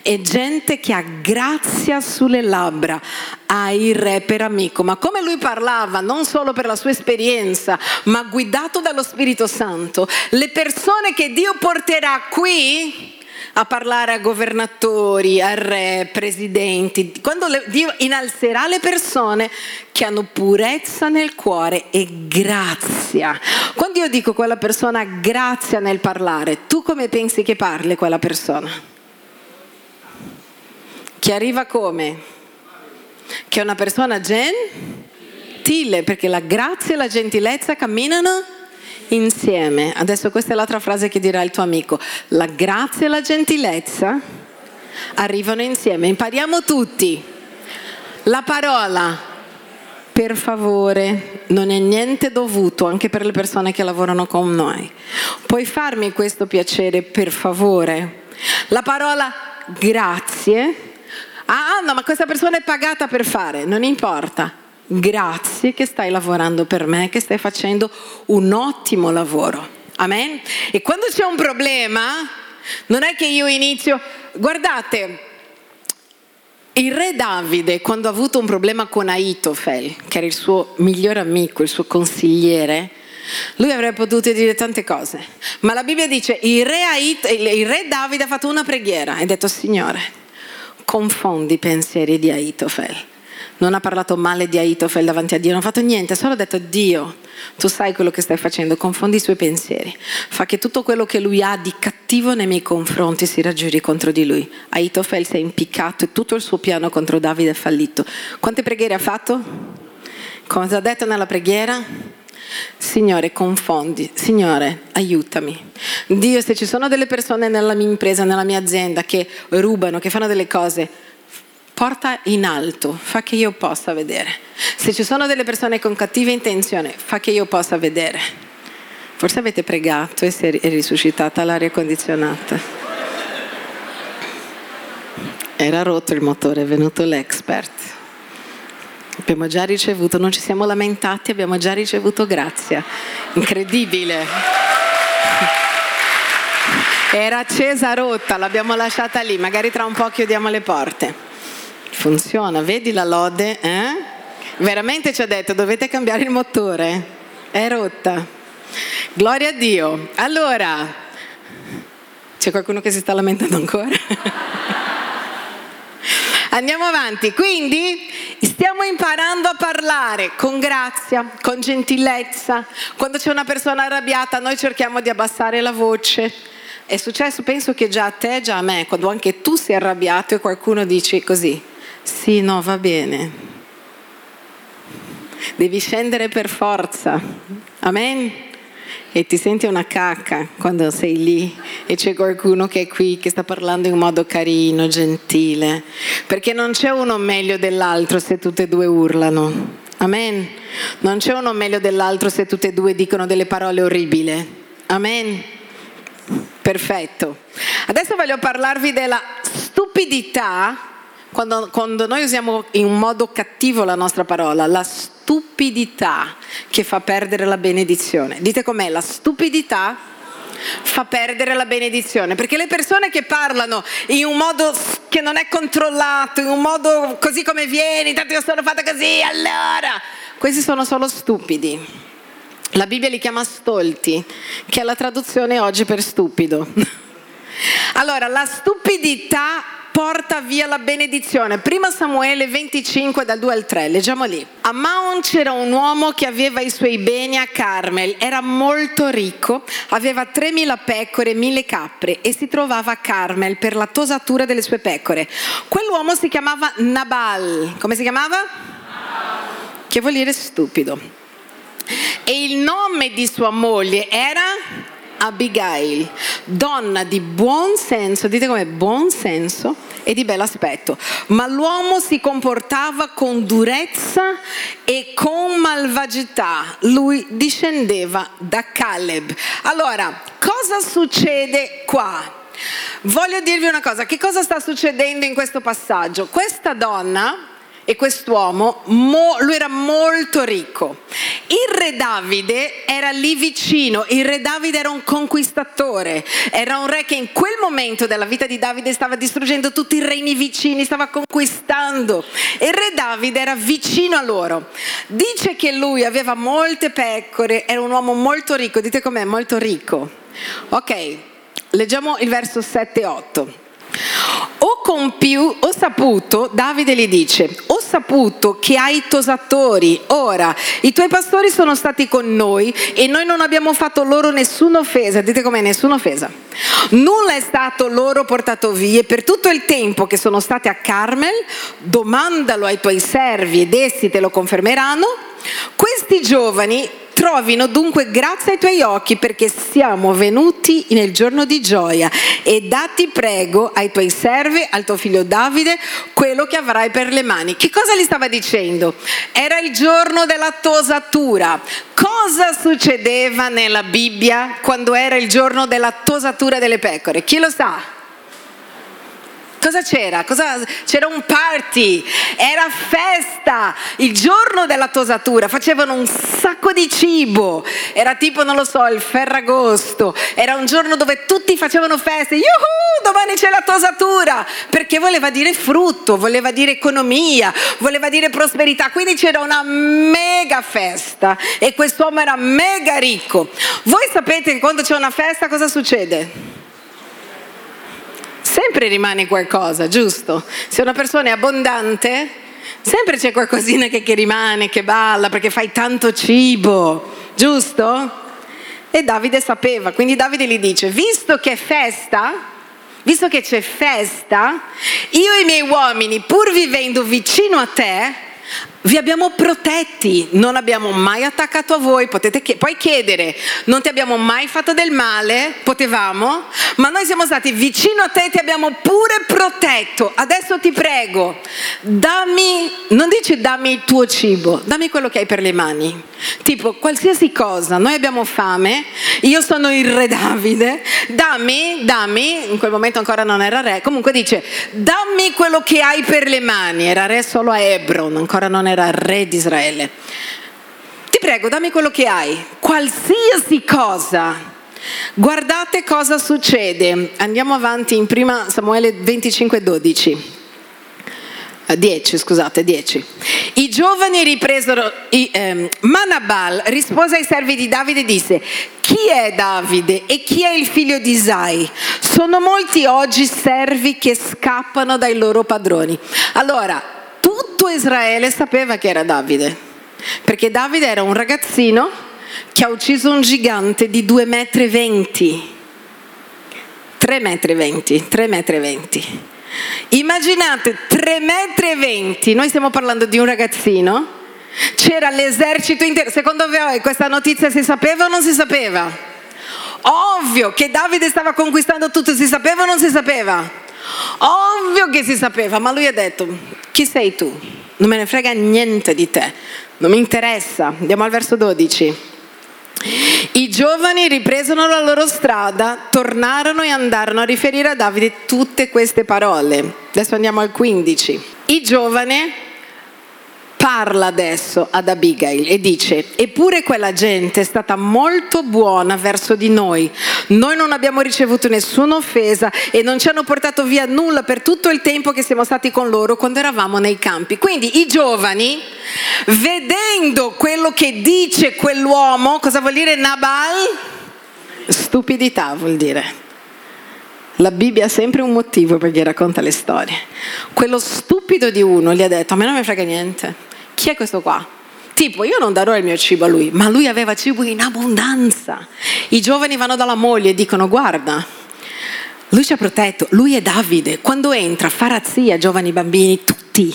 [0.03, 3.01] e gente che ha grazia sulle labbra,
[3.47, 4.83] ha il re per amico.
[4.83, 10.09] Ma come lui parlava, non solo per la sua esperienza, ma guidato dallo Spirito Santo,
[10.31, 13.21] le persone che Dio porterà qui
[13.55, 19.51] a parlare a governatori, a re, presidenti, quando Dio innalzerà le persone
[19.91, 23.39] che hanno purezza nel cuore e grazia.
[23.75, 28.19] Quando io dico quella persona ha grazia nel parlare, tu come pensi che parli quella
[28.19, 28.91] persona?
[31.23, 32.17] Che arriva come?
[33.47, 38.43] Che è una persona gentile, perché la grazia e la gentilezza camminano
[39.11, 39.93] insieme.
[39.95, 42.01] Adesso questa è l'altra frase che dirà il tuo amico.
[42.29, 44.19] La grazia e la gentilezza
[45.15, 46.09] arrivano insieme.
[46.09, 47.23] Impariamo tutti.
[48.25, 49.17] La parola,
[50.11, 54.91] per favore, non è niente dovuto anche per le persone che lavorano con noi.
[55.47, 58.23] Puoi farmi questo piacere, per favore?
[58.71, 59.33] La parola
[59.79, 60.91] grazie
[61.46, 64.52] Ah, no, ma questa persona è pagata per fare, non importa.
[64.87, 67.90] Grazie che stai lavorando per me, che stai facendo
[68.26, 69.81] un ottimo lavoro.
[69.96, 70.40] Amen?
[70.70, 72.28] E quando c'è un problema,
[72.87, 74.00] non è che io inizio,
[74.33, 75.31] guardate,
[76.74, 81.20] il re Davide, quando ha avuto un problema con Aitofel, che era il suo migliore
[81.20, 82.90] amico, il suo consigliere,
[83.57, 85.24] lui avrebbe potuto dire tante cose,
[85.61, 89.22] ma la Bibbia dice, il re, Ait- il re Davide ha fatto una preghiera e
[89.22, 90.20] ha detto, Signore,
[90.85, 93.11] confondi i pensieri di Aitofel.
[93.59, 96.35] non ha parlato male di Aitofel davanti a Dio, non ha fatto niente, ha solo
[96.35, 97.16] detto Dio,
[97.57, 99.95] tu sai quello che stai facendo, confondi i suoi pensieri,
[100.29, 104.11] fa che tutto quello che lui ha di cattivo nei miei confronti si raggiri contro
[104.11, 104.51] di lui.
[104.71, 108.05] Aitofel si è impiccato e tutto il suo piano contro Davide è fallito.
[108.40, 109.40] Quante preghiere ha fatto?
[110.47, 112.21] Come ha detto nella preghiera?
[112.77, 115.71] Signore, confondi, Signore, aiutami.
[116.07, 120.11] Dio, se ci sono delle persone nella mia impresa, nella mia azienda che rubano, che
[120.11, 120.88] fanno delle cose,
[121.75, 124.31] porta in alto, fa che io possa vedere.
[124.77, 128.21] Se ci sono delle persone con cattiva intenzione, fa che io possa vedere.
[129.17, 132.59] Forse avete pregato e si è risuscitata l'aria condizionata.
[135.57, 138.01] Era rotto il motore, è venuto l'expert.
[139.23, 142.83] Abbiamo già ricevuto, non ci siamo lamentati, abbiamo già ricevuto grazia.
[143.35, 144.27] Incredibile.
[147.13, 151.15] Era accesa rotta, l'abbiamo lasciata lì, magari tra un po' chiudiamo le porte.
[151.91, 153.61] Funziona, vedi la lode?
[153.61, 153.85] Eh?
[154.57, 157.07] Veramente ci ha detto dovete cambiare il motore,
[157.53, 158.27] è rotta.
[159.13, 160.09] Gloria a Dio.
[160.17, 160.93] Allora,
[162.39, 163.89] c'è qualcuno che si sta lamentando ancora?
[166.55, 168.11] Andiamo avanti, quindi
[168.43, 172.67] stiamo imparando a parlare con grazia, con gentilezza.
[172.99, 176.31] Quando c'è una persona arrabbiata noi cerchiamo di abbassare la voce.
[176.85, 180.35] È successo, penso che già a te, già a me, quando anche tu sei arrabbiato
[180.35, 181.59] e qualcuno dice così,
[182.03, 183.31] sì, no, va bene.
[185.57, 187.19] Devi scendere per forza.
[187.79, 188.51] Amen.
[189.14, 193.29] E ti senti una cacca quando sei lì e c'è qualcuno che è qui che
[193.29, 195.83] sta parlando in modo carino, gentile.
[196.27, 199.81] Perché non c'è uno meglio dell'altro se tutte e due urlano.
[199.98, 200.48] Amen.
[201.01, 204.61] Non c'è uno meglio dell'altro se tutte e due dicono delle parole orribili.
[204.87, 205.42] Amen.
[206.62, 207.37] Perfetto.
[207.88, 210.91] Adesso voglio parlarvi della stupidità
[211.33, 216.37] quando, quando noi usiamo in un modo cattivo la nostra parola, la stupidità
[216.68, 218.38] che fa perdere la benedizione.
[218.40, 219.97] Dite com'è, la stupidità
[220.83, 224.73] fa perdere la benedizione, perché le persone che parlano in un modo
[225.09, 229.23] che non è controllato, in un modo così come vieni, tanto io sono fatta così,
[229.23, 230.01] allora,
[230.38, 232.11] questi sono solo stupidi.
[232.73, 234.25] La Bibbia li chiama stolti,
[234.66, 236.66] che è la traduzione oggi per stupido.
[237.95, 241.59] Allora, la stupidità porta via la benedizione.
[241.59, 244.44] Prima Samuele 25 dal 2 al 3, leggiamo lì.
[244.62, 249.62] A Maon c'era un uomo che aveva i suoi beni a Carmel, era molto ricco,
[249.90, 254.62] aveva 3.000 pecore e 1.000 capre e si trovava a Carmel per la tosatura delle
[254.62, 255.28] sue pecore.
[255.68, 257.74] Quell'uomo si chiamava Nabal.
[257.78, 258.37] Come si chiamava?
[259.87, 260.98] Che vuol dire stupido.
[262.24, 264.40] E il nome di sua moglie era
[265.25, 266.11] Abigail,
[266.45, 273.11] donna di buon senso, dite come buon senso e di bell'aspetto, ma l'uomo si comportava
[273.11, 274.35] con durezza
[274.85, 276.77] e con malvagità.
[276.81, 279.33] Lui discendeva da Caleb.
[279.63, 282.41] Allora, cosa succede qua?
[283.03, 286.27] Voglio dirvi una cosa, che cosa sta succedendo in questo passaggio?
[286.27, 287.51] Questa donna
[287.85, 291.03] e quest'uomo, mo, lui era molto ricco.
[291.47, 297.05] Il re Davide era lì vicino, il re Davide era un conquistatore, era un re
[297.05, 301.09] che in quel momento della vita di Davide stava distruggendo tutti i regni vicini, stava
[301.09, 302.25] conquistando.
[302.59, 304.71] E il re Davide era vicino a loro.
[305.09, 310.09] Dice che lui aveva molte pecore, era un uomo molto ricco, dite com'è, molto ricco.
[310.71, 311.16] Ok,
[311.71, 313.61] leggiamo il verso 7 e 8.
[314.85, 321.07] Ho compiu, ho saputo, Davide gli dice, ho saputo che hai tosatori, ora i tuoi
[321.07, 325.61] pastori sono stati con noi e noi non abbiamo fatto loro nessuna offesa, dite com'è
[325.61, 326.29] nessuna offesa.
[326.90, 331.45] Nulla è stato loro portato via per tutto il tempo che sono stati a Carmel,
[331.79, 335.07] domandalo ai tuoi servi ed essi te lo confermeranno.
[335.77, 336.90] Questi giovani
[337.23, 342.11] trovino dunque grazia ai tuoi occhi perché siamo venuti nel giorno di gioia
[342.43, 345.79] e dati prego ai tuoi servi, al tuo figlio Davide,
[346.15, 347.55] quello che avrai per le mani.
[347.55, 348.97] Che cosa gli stava dicendo?
[349.31, 351.61] Era il giorno della tosatura.
[351.95, 357.23] Cosa succedeva nella Bibbia quando era il giorno della tosatura delle pecore?
[357.23, 358.02] Chi lo sa?
[359.62, 360.25] Cosa c'era?
[360.25, 360.59] Cosa...
[360.85, 362.05] C'era un party,
[362.37, 368.64] era festa, il giorno della tosatura, facevano un sacco di cibo, era tipo, non lo
[368.64, 374.44] so, il Ferragosto, era un giorno dove tutti facevano feste, Yuhu, domani c'è la tosatura,
[374.68, 381.38] perché voleva dire frutto, voleva dire economia, voleva dire prosperità, quindi c'era una mega festa
[381.59, 383.48] e quest'uomo era mega ricco.
[383.85, 386.52] Voi sapete che quando c'è una festa cosa succede?
[388.62, 390.42] Sempre rimane qualcosa, giusto?
[390.68, 392.40] Se una persona è abbondante,
[392.81, 398.11] Sempre c'è qualcosina che, che rimane, che balla, perché fai tanto cibo, giusto?
[398.90, 402.35] E Davide sapeva, quindi Davide gli dice, visto che è festa,
[403.05, 404.62] visto che c'è festa,
[405.11, 408.14] io e i miei uomini, pur vivendo vicino a te,
[408.83, 413.35] vi abbiamo protetti, non abbiamo mai attaccato a voi, potete ch- puoi chiedere,
[413.66, 416.45] non ti abbiamo mai fatto del male, potevamo,
[416.77, 420.12] ma noi siamo stati vicino a te e ti abbiamo pure protetto.
[420.14, 421.40] Adesso ti prego,
[421.81, 426.11] dammi, non dici dammi il tuo cibo, dammi quello che hai per le mani.
[426.42, 428.85] Tipo, qualsiasi cosa, noi abbiamo fame,
[429.23, 434.12] io sono il re Davide, dammi, dammi, in quel momento ancora non era re, comunque
[434.12, 438.66] dice, dammi quello che hai per le mani, era re solo a Hebron, ancora non
[438.66, 439.91] era era re di Israele.
[441.11, 444.51] Ti prego, dammi quello che hai, qualsiasi cosa.
[445.15, 447.13] Guardate cosa succede.
[447.19, 450.41] Andiamo avanti in prima Samuele 25, 12.
[451.77, 453.05] 10, scusate, 10.
[453.55, 458.43] I giovani ripresero, i, ehm, Manabal rispose ai servi di Davide e disse,
[458.81, 461.69] chi è Davide e chi è il figlio di Isai?
[462.01, 465.99] Sono molti oggi servi che scappano dai loro padroni.
[466.35, 469.57] Allora, tutto Israele sapeva che era Davide,
[470.25, 471.89] perché Davide era un ragazzino
[472.53, 475.51] che ha ucciso un gigante di 2,20 metri.
[476.99, 479.21] 3 metri 20, 3 metri 20.
[479.91, 484.07] Immaginate 3 metri 20, noi stiamo parlando di un ragazzino,
[484.75, 486.11] c'era l'esercito intero.
[486.11, 488.91] Secondo voi questa notizia si sapeva o non si sapeva?
[489.83, 493.62] Ovvio che Davide stava conquistando tutto, si sapeva o non si sapeva?
[494.18, 496.27] Ovvio che si sapeva, ma lui ha detto,
[496.71, 497.38] chi sei tu?
[497.77, 499.33] Non me ne frega niente di te,
[499.79, 500.75] non mi interessa.
[500.79, 502.11] Andiamo al verso 12.
[503.33, 509.05] I giovani ripresero la loro strada, tornarono e andarono a riferire a Davide tutte queste
[509.05, 509.75] parole.
[509.90, 511.23] Adesso andiamo al 15.
[511.47, 512.33] I giovani
[513.62, 519.48] parla adesso ad Abigail e dice, eppure quella gente è stata molto buona verso di
[519.51, 519.88] noi,
[520.29, 524.68] noi non abbiamo ricevuto nessuna offesa e non ci hanno portato via nulla per tutto
[524.68, 527.38] il tempo che siamo stati con loro quando eravamo nei campi.
[527.38, 528.59] Quindi i giovani,
[529.27, 533.79] vedendo quello che dice quell'uomo, cosa vuol dire Nabal?
[534.66, 536.20] Stupidità vuol dire.
[537.37, 539.96] La Bibbia ha sempre un motivo per chi racconta le storie.
[540.53, 543.51] Quello stupido di uno gli ha detto: A me non mi frega niente.
[543.83, 544.47] Chi è questo qua?
[544.95, 548.64] Tipo, io non darò il mio cibo a lui, ma lui aveva cibo in abbondanza.
[549.09, 551.27] I giovani vanno dalla moglie e dicono, guarda,
[552.29, 553.99] lui ci ha protetto, lui è Davide.
[553.99, 556.73] Quando entra, fa razzia, giovani bambini, tutti.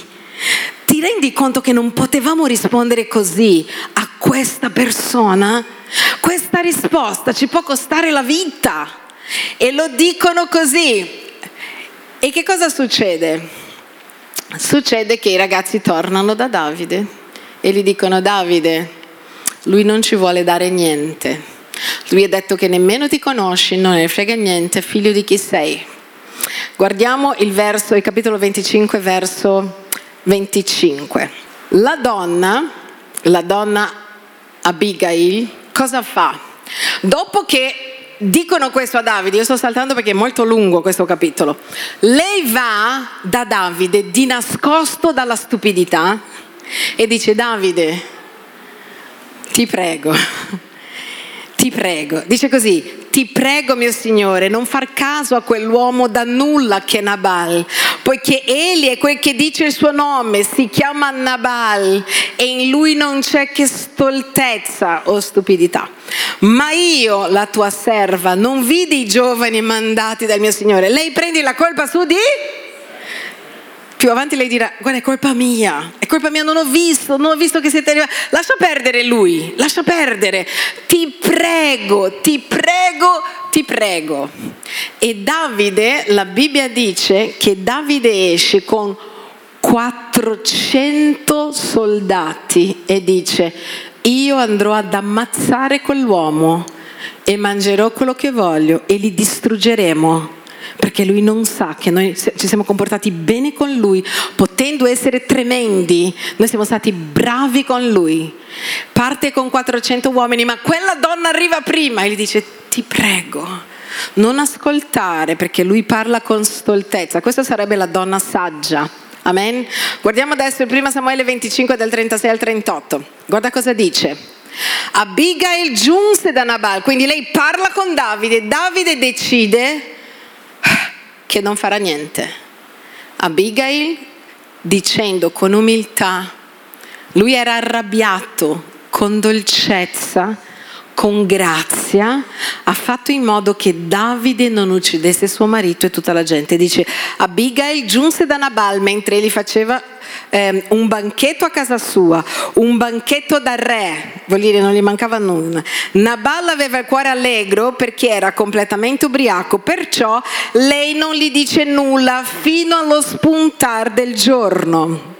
[0.83, 5.63] Ti rendi conto che non potevamo rispondere così a questa persona?
[6.19, 8.85] Questa risposta ci può costare la vita.
[9.55, 11.09] E lo dicono così.
[12.19, 13.66] E che cosa succede?
[14.55, 17.05] Succede che i ragazzi tornano da Davide
[17.59, 18.89] e gli dicono Davide,
[19.63, 21.55] lui non ci vuole dare niente.
[22.09, 25.85] Lui ha detto che nemmeno ti conosci, non ne frega niente, figlio di chi sei.
[26.75, 29.83] Guardiamo il verso, il capitolo 25, verso
[30.23, 31.31] 25.
[31.69, 32.71] La donna,
[33.23, 33.91] la donna
[34.61, 36.39] Abigail, cosa fa?
[37.01, 41.57] Dopo che dicono questo a Davide, io sto saltando perché è molto lungo questo capitolo.
[41.99, 46.19] Lei va da Davide di nascosto dalla stupidità
[46.95, 48.01] e dice Davide,
[49.51, 50.13] ti prego,
[51.69, 56.81] ti prego, dice così, ti prego mio Signore, non far caso a quell'uomo da nulla
[56.85, 57.65] che è Nabal,
[58.03, 62.05] poiché egli è quel che dice il suo nome, si chiama Nabal
[62.37, 65.89] e in lui non c'è che stoltezza o stupidità.
[66.39, 70.87] Ma io, la tua serva, non vidi i giovani mandati dal mio Signore.
[70.87, 72.15] Lei prendi la colpa su di
[74.07, 77.31] più avanti lei dirà, guarda è colpa mia, è colpa mia, non ho visto, non
[77.31, 78.13] ho visto che siete arrivati.
[78.29, 80.47] Lascia perdere lui, lascia perdere.
[80.87, 84.29] Ti prego, ti prego, ti prego.
[84.97, 88.95] E Davide, la Bibbia dice che Davide esce con
[89.59, 93.53] 400 soldati e dice,
[94.03, 96.63] io andrò ad ammazzare quell'uomo
[97.25, 100.36] e mangerò quello che voglio e li distruggeremo
[100.77, 106.13] perché lui non sa che noi ci siamo comportati bene con lui, potendo essere tremendi,
[106.37, 108.33] noi siamo stati bravi con lui.
[108.91, 113.75] Parte con 400 uomini, ma quella donna arriva prima e gli dice ti prego.
[114.13, 117.21] Non ascoltare perché lui parla con stoltezza.
[117.21, 118.87] Questa sarebbe la donna saggia.
[119.23, 119.65] Amen.
[120.01, 123.05] Guardiamo adesso il primo Samuele 25 del 36 al 38.
[123.25, 124.15] Guarda cosa dice.
[124.93, 129.96] Abigail giunse da Nabal, quindi lei parla con Davide, Davide decide
[131.27, 132.27] che non farà niente.
[133.17, 133.97] Abigail
[134.61, 136.31] dicendo con umiltà,
[137.13, 140.35] lui era arrabbiato con dolcezza,
[140.93, 142.23] con grazia,
[142.63, 146.57] ha fatto in modo che Davide non uccidesse suo marito e tutta la gente.
[146.57, 146.83] Dice,
[147.17, 149.79] Abigail giunse da Nabal mentre egli faceva
[150.29, 152.23] eh, un banchetto a casa sua,
[152.53, 155.61] un banchetto da re, vuol dire non gli mancava nulla.
[155.93, 160.21] Nabal aveva il cuore allegro perché era completamente ubriaco, perciò
[160.53, 165.15] lei non gli dice nulla fino allo spuntar del giorno.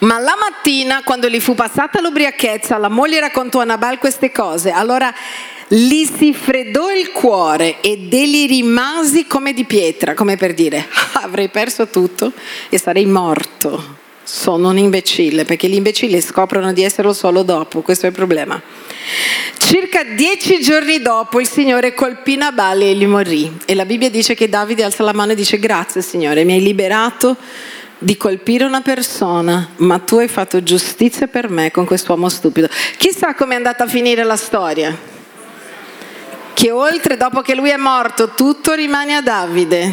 [0.00, 4.72] Ma la mattina, quando gli fu passata l'ubriachezza, la moglie raccontò a Nabal queste cose.
[4.72, 5.14] Allora
[5.68, 10.86] gli si freddò il cuore ed egli rimasi come di pietra, come per dire,
[11.22, 12.32] avrei perso tutto
[12.68, 14.02] e sarei morto.
[14.22, 18.60] Sono un imbecille, perché gli imbecilli scoprono di esserlo solo dopo, questo è il problema.
[19.58, 23.58] Circa dieci giorni dopo il Signore colpì Nabal e gli morì.
[23.66, 26.62] E la Bibbia dice che Davide alza la mano e dice grazie Signore, mi hai
[26.62, 27.36] liberato
[27.98, 32.68] di colpire una persona, ma tu hai fatto giustizia per me con quest'uomo stupido.
[32.96, 35.13] Chissà come è andata a finire la storia.
[36.54, 39.92] Che oltre, dopo che lui è morto, tutto rimane a Davide,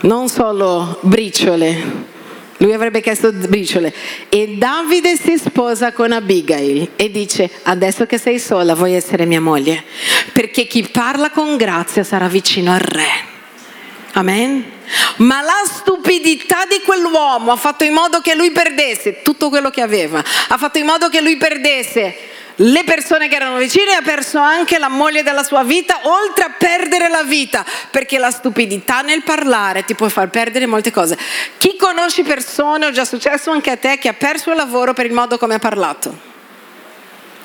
[0.00, 2.10] non solo briciole.
[2.56, 3.92] Lui avrebbe chiesto briciole.
[4.28, 9.40] E Davide si sposa con Abigail e dice, adesso che sei sola vuoi essere mia
[9.40, 9.84] moglie?
[10.32, 13.30] Perché chi parla con grazia sarà vicino al re.
[14.12, 14.64] Amen.
[15.16, 19.80] Ma la stupidità di quell'uomo ha fatto in modo che lui perdesse tutto quello che
[19.80, 22.14] aveva, ha fatto in modo che lui perdesse
[22.56, 26.54] le persone che erano vicine ha perso anche la moglie della sua vita, oltre a
[26.56, 31.18] perdere la vita, perché la stupidità nel parlare ti può far perdere molte cose.
[31.58, 35.06] Chi conosci persone, è già successo anche a te, che ha perso il lavoro per
[35.06, 36.30] il modo come ha parlato?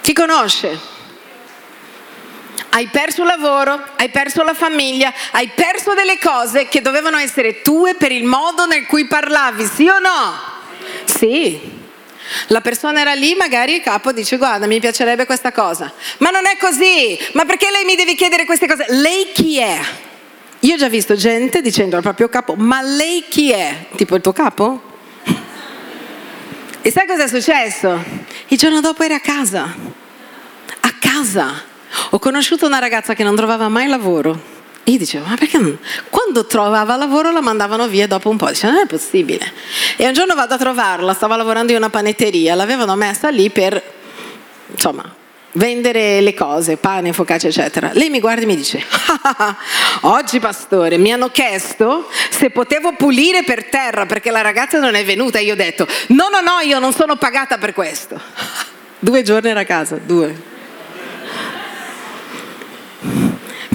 [0.02, 0.96] Chi conosce?
[2.70, 7.64] hai perso il lavoro, hai perso la famiglia, hai perso delle cose che dovevano essere
[7.64, 10.40] tue per il modo nel cui parlavi, sì o no?
[11.06, 11.77] Sì.
[12.48, 16.46] La persona era lì, magari il capo dice guarda mi piacerebbe questa cosa, ma non
[16.46, 18.86] è così, ma perché lei mi deve chiedere queste cose?
[18.90, 19.80] Lei chi è?
[20.62, 23.88] Io ho già visto gente dicendo al proprio capo, ma lei chi è?
[23.96, 24.82] Tipo il tuo capo?
[26.80, 28.02] E sai cosa è successo?
[28.48, 29.76] Il giorno dopo era a casa,
[30.80, 31.62] a casa
[32.12, 34.56] ho conosciuto una ragazza che non trovava mai lavoro.
[34.88, 35.78] Io dicevo, ma perché non?
[36.10, 38.48] Quando trovava lavoro la mandavano via dopo un po'.
[38.48, 39.52] Dicevo, non è possibile.
[39.98, 43.82] E un giorno vado a trovarla, stava lavorando in una panetteria, l'avevano messa lì per,
[44.72, 45.14] insomma,
[45.54, 47.92] vendere le cose, pane, focaccia, eccetera.
[47.94, 48.82] Lei mi guarda e mi dice,
[49.24, 49.58] ah,
[50.04, 55.04] oggi pastore mi hanno chiesto se potevo pulire per terra perché la ragazza non è
[55.04, 55.38] venuta.
[55.38, 58.18] E io ho detto, no, no, no, io non sono pagata per questo.
[59.00, 60.56] Due giorni era a casa, due.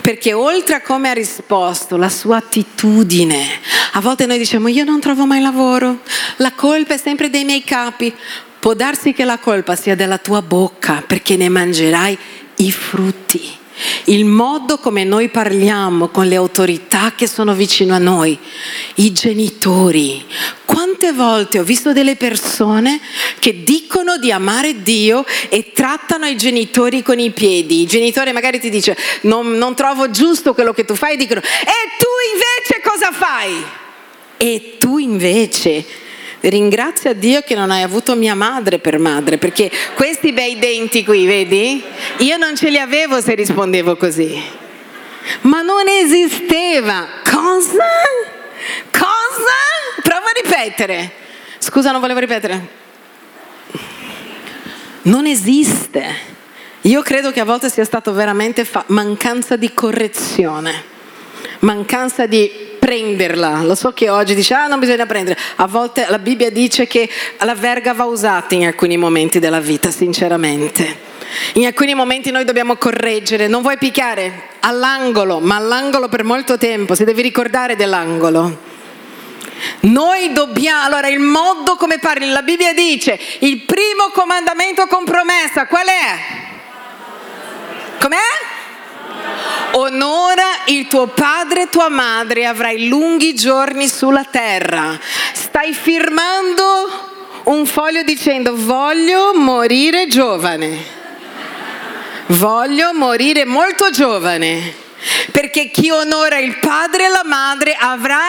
[0.03, 3.47] Perché oltre a come ha risposto, la sua attitudine,
[3.93, 6.01] a volte noi diciamo io non trovo mai lavoro,
[6.37, 8.13] la colpa è sempre dei miei capi,
[8.59, 12.19] può darsi che la colpa sia della tua bocca perché ne mangerai
[12.57, 13.61] i frutti
[14.05, 18.39] il modo come noi parliamo con le autorità che sono vicino a noi,
[18.97, 20.25] i genitori.
[20.65, 23.01] Quante volte ho visto delle persone
[23.39, 27.83] che dicono di amare Dio e trattano i genitori con i piedi.
[27.83, 31.41] Il genitore magari ti dice non, non trovo giusto quello che tu fai e dicono
[31.41, 33.65] e tu invece cosa fai?
[34.37, 35.85] E tu invece
[36.49, 41.25] Ringrazia Dio che non hai avuto mia madre per madre, perché questi bei denti qui,
[41.25, 41.83] vedi?
[42.19, 44.43] Io non ce li avevo se rispondevo così.
[45.43, 47.07] Ma non esisteva.
[47.23, 47.85] Cosa?
[48.91, 50.03] Cosa?
[50.03, 51.13] Prova a ripetere.
[51.59, 52.69] Scusa, non volevo ripetere.
[55.03, 56.31] Non esiste.
[56.83, 60.83] Io credo che a volte sia stato veramente fa- mancanza di correzione,
[61.61, 63.63] mancanza di prenderla.
[63.63, 65.39] Lo so che oggi dice, ah non bisogna prendere.
[65.57, 67.09] A volte la Bibbia dice che
[67.39, 71.11] la verga va usata in alcuni momenti della vita, sinceramente.
[71.55, 76.97] In alcuni momenti noi dobbiamo correggere, non vuoi picchiare all'angolo, ma all'angolo per molto tempo,
[76.97, 78.71] si deve ricordare dell'angolo.
[79.83, 85.67] Noi dobbiamo, allora il modo come parli, la Bibbia dice, il primo comandamento con promessa,
[85.67, 86.19] qual è?
[88.01, 88.61] Com'è?
[89.73, 94.99] Onora il tuo padre e tua madre, avrai lunghi giorni sulla terra.
[95.33, 97.11] Stai firmando
[97.45, 101.01] un foglio dicendo voglio morire giovane.
[102.27, 104.75] Voglio morire molto giovane.
[105.31, 108.21] Perché chi onora il padre e la madre avrà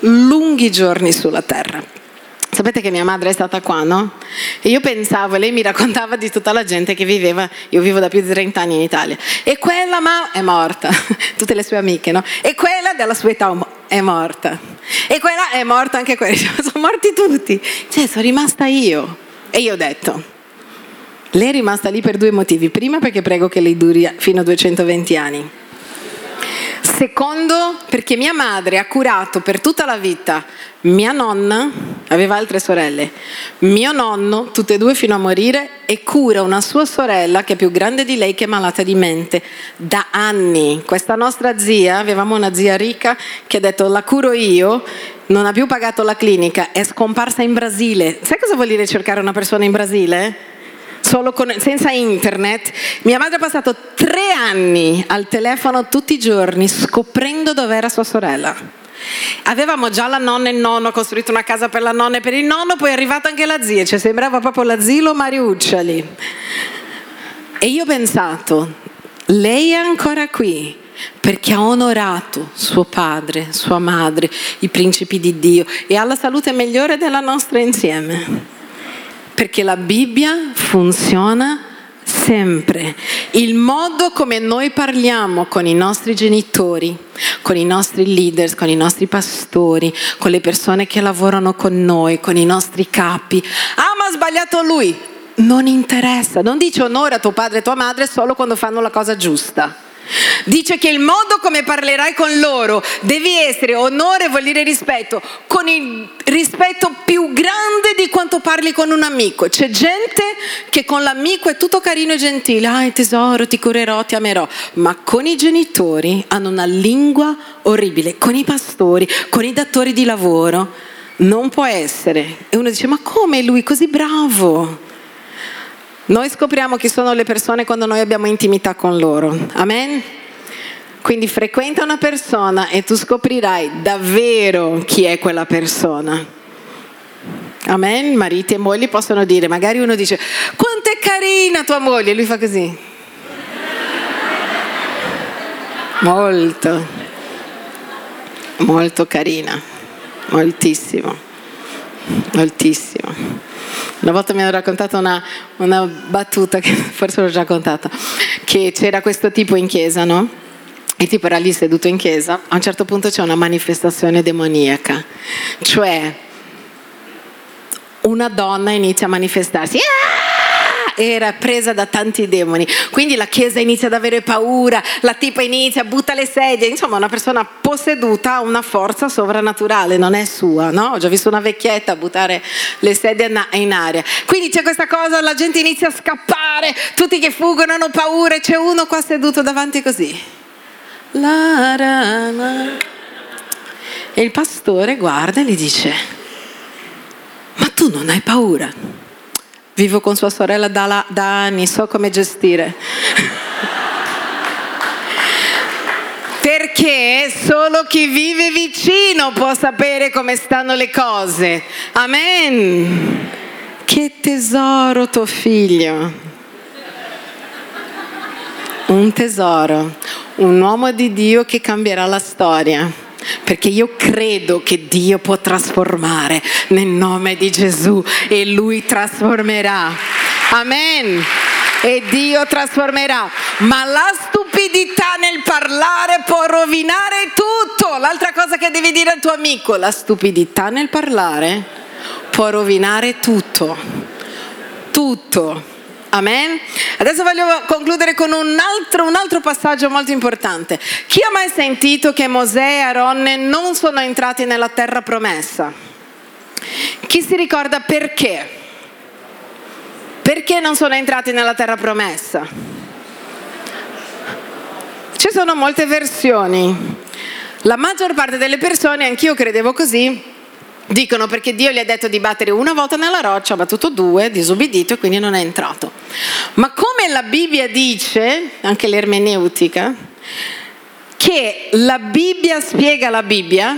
[0.00, 2.01] lunghi giorni sulla terra.
[2.62, 4.12] Sapete che mia madre è stata qua, no?
[4.60, 8.06] E io pensavo, lei mi raccontava di tutta la gente che viveva, io vivo da
[8.06, 10.88] più di 30 anni in Italia, e quella ma è morta,
[11.36, 12.22] tutte le sue amiche, no?
[12.40, 13.52] E quella della sua età
[13.88, 14.56] è morta,
[15.08, 19.16] e quella è morta anche quella, sono morti tutti, cioè sono rimasta io.
[19.50, 20.22] E io ho detto,
[21.32, 24.44] lei è rimasta lì per due motivi, prima perché prego che lei duri fino a
[24.44, 25.50] 220 anni
[26.82, 30.44] Secondo, perché mia madre ha curato per tutta la vita
[30.82, 31.70] mia nonna,
[32.08, 33.12] aveva altre sorelle,
[33.60, 37.56] mio nonno, tutte e due fino a morire, e cura una sua sorella che è
[37.56, 39.42] più grande di lei che è malata di mente
[39.76, 40.82] da anni.
[40.84, 43.16] Questa nostra zia, avevamo una zia ricca
[43.46, 44.82] che ha detto la curo io,
[45.26, 48.18] non ha più pagato la clinica, è scomparsa in Brasile.
[48.22, 50.36] Sai cosa vuol dire cercare una persona in Brasile?
[51.32, 52.72] Con, senza internet.
[53.02, 58.04] Mia madre ha passato tre anni al telefono tutti i giorni scoprendo dove era sua
[58.04, 58.80] sorella.
[59.44, 62.34] Avevamo già la nonna e il nonno, costruito una casa per la nonna e per
[62.34, 66.06] il nonno, poi è arrivata anche la zia, cioè sembrava proprio l'asilo Mariucciali.
[67.58, 68.72] E io ho pensato,
[69.26, 70.76] lei è ancora qui
[71.20, 74.30] perché ha onorato suo padre, sua madre,
[74.60, 78.60] i principi di Dio e ha la salute migliore della nostra insieme
[79.34, 81.64] perché la Bibbia funziona
[82.04, 82.94] sempre.
[83.32, 86.96] Il modo come noi parliamo con i nostri genitori,
[87.42, 92.20] con i nostri leaders, con i nostri pastori, con le persone che lavorano con noi,
[92.20, 93.42] con i nostri capi.
[93.76, 94.96] Ah, ma ha sbagliato lui.
[95.34, 99.16] Non interessa, non dice onora tuo padre e tua madre solo quando fanno la cosa
[99.16, 99.90] giusta.
[100.44, 105.68] Dice che il modo come parlerai con loro devi essere onore, vuol dire rispetto, con
[105.68, 109.48] il rispetto più grande di quanto parli con un amico.
[109.48, 110.22] C'è gente
[110.68, 114.96] che con l'amico è tutto carino e gentile, ah tesoro, ti curerò, ti amerò, ma
[114.96, 120.90] con i genitori hanno una lingua orribile, con i pastori, con i datori di lavoro.
[121.14, 122.46] Non può essere.
[122.48, 124.90] E uno dice, ma come lui così bravo?
[126.04, 129.38] Noi scopriamo chi sono le persone quando noi abbiamo intimità con loro.
[129.52, 130.02] Amen?
[131.00, 136.24] Quindi frequenta una persona e tu scoprirai davvero chi è quella persona.
[137.66, 138.16] Amen?
[138.16, 140.18] Mariti e mogli possono dire, magari uno dice,
[140.56, 142.76] quanto è carina tua moglie, e lui fa così.
[146.00, 146.86] Molto,
[148.58, 149.60] molto carina,
[150.30, 151.16] moltissimo,
[152.34, 153.14] moltissimo.
[154.00, 155.22] Una volta mi hanno raccontato una,
[155.56, 157.90] una battuta, che forse l'ho già raccontata,
[158.44, 160.28] che c'era questo tipo in chiesa, no?
[160.96, 165.02] Il tipo era lì seduto in chiesa, a un certo punto c'è una manifestazione demoniaca,
[165.60, 166.14] cioè
[168.02, 169.78] una donna inizia a manifestarsi.
[169.78, 170.41] Ah!
[170.96, 172.66] Era presa da tanti demoni.
[172.90, 177.08] Quindi la chiesa inizia ad avere paura, la tipa inizia, butta le sedie, insomma una
[177.08, 180.90] persona posseduta ha una forza sovrannaturale, non è sua, no?
[180.92, 182.42] Ho già visto una vecchietta buttare
[182.80, 184.04] le sedie in aria.
[184.26, 188.56] Quindi c'è questa cosa, la gente inizia a scappare, tutti che fuggono hanno paura c'è
[188.56, 190.20] uno qua seduto davanti così.
[191.12, 192.90] La, la.
[194.14, 195.92] E il pastore guarda e gli dice,
[197.56, 199.01] ma tu non hai paura?
[199.74, 202.74] Vivo con sua sorella da, da anni, so come gestire.
[206.40, 211.62] Perché solo chi vive vicino può sapere come stanno le cose.
[211.92, 213.28] Amen.
[213.84, 216.12] Che tesoro tuo figlio.
[218.86, 219.96] Un tesoro,
[220.36, 223.01] un uomo di Dio che cambierà la storia
[223.44, 229.90] perché io credo che Dio può trasformare nel nome di Gesù e Lui trasformerà.
[230.50, 231.24] Amen.
[231.82, 233.30] E Dio trasformerà.
[233.58, 237.96] Ma la stupidità nel parlare può rovinare tutto.
[237.98, 241.62] L'altra cosa che devi dire al tuo amico, la stupidità nel parlare
[242.30, 243.76] può rovinare tutto.
[244.90, 245.71] Tutto.
[246.14, 246.60] Amen.
[246.98, 250.78] Adesso voglio concludere con un altro, un altro, passaggio molto importante.
[251.06, 255.72] Chi ha mai sentito che Mosè e Aronne non sono entrati nella terra promessa?
[257.06, 258.46] Chi si ricorda perché?
[260.20, 262.46] Perché non sono entrati nella terra promessa?
[265.16, 267.00] Ci sono molte versioni.
[267.62, 270.31] La maggior parte delle persone, anch'io credevo così,
[270.92, 274.30] Dicono perché Dio gli ha detto di battere una volta nella roccia, ha battuto due,
[274.30, 275.90] disubbidito e quindi non è entrato.
[276.54, 279.94] Ma come la Bibbia dice, anche l'ermeneutica,
[281.16, 283.74] che la Bibbia spiega la Bibbia,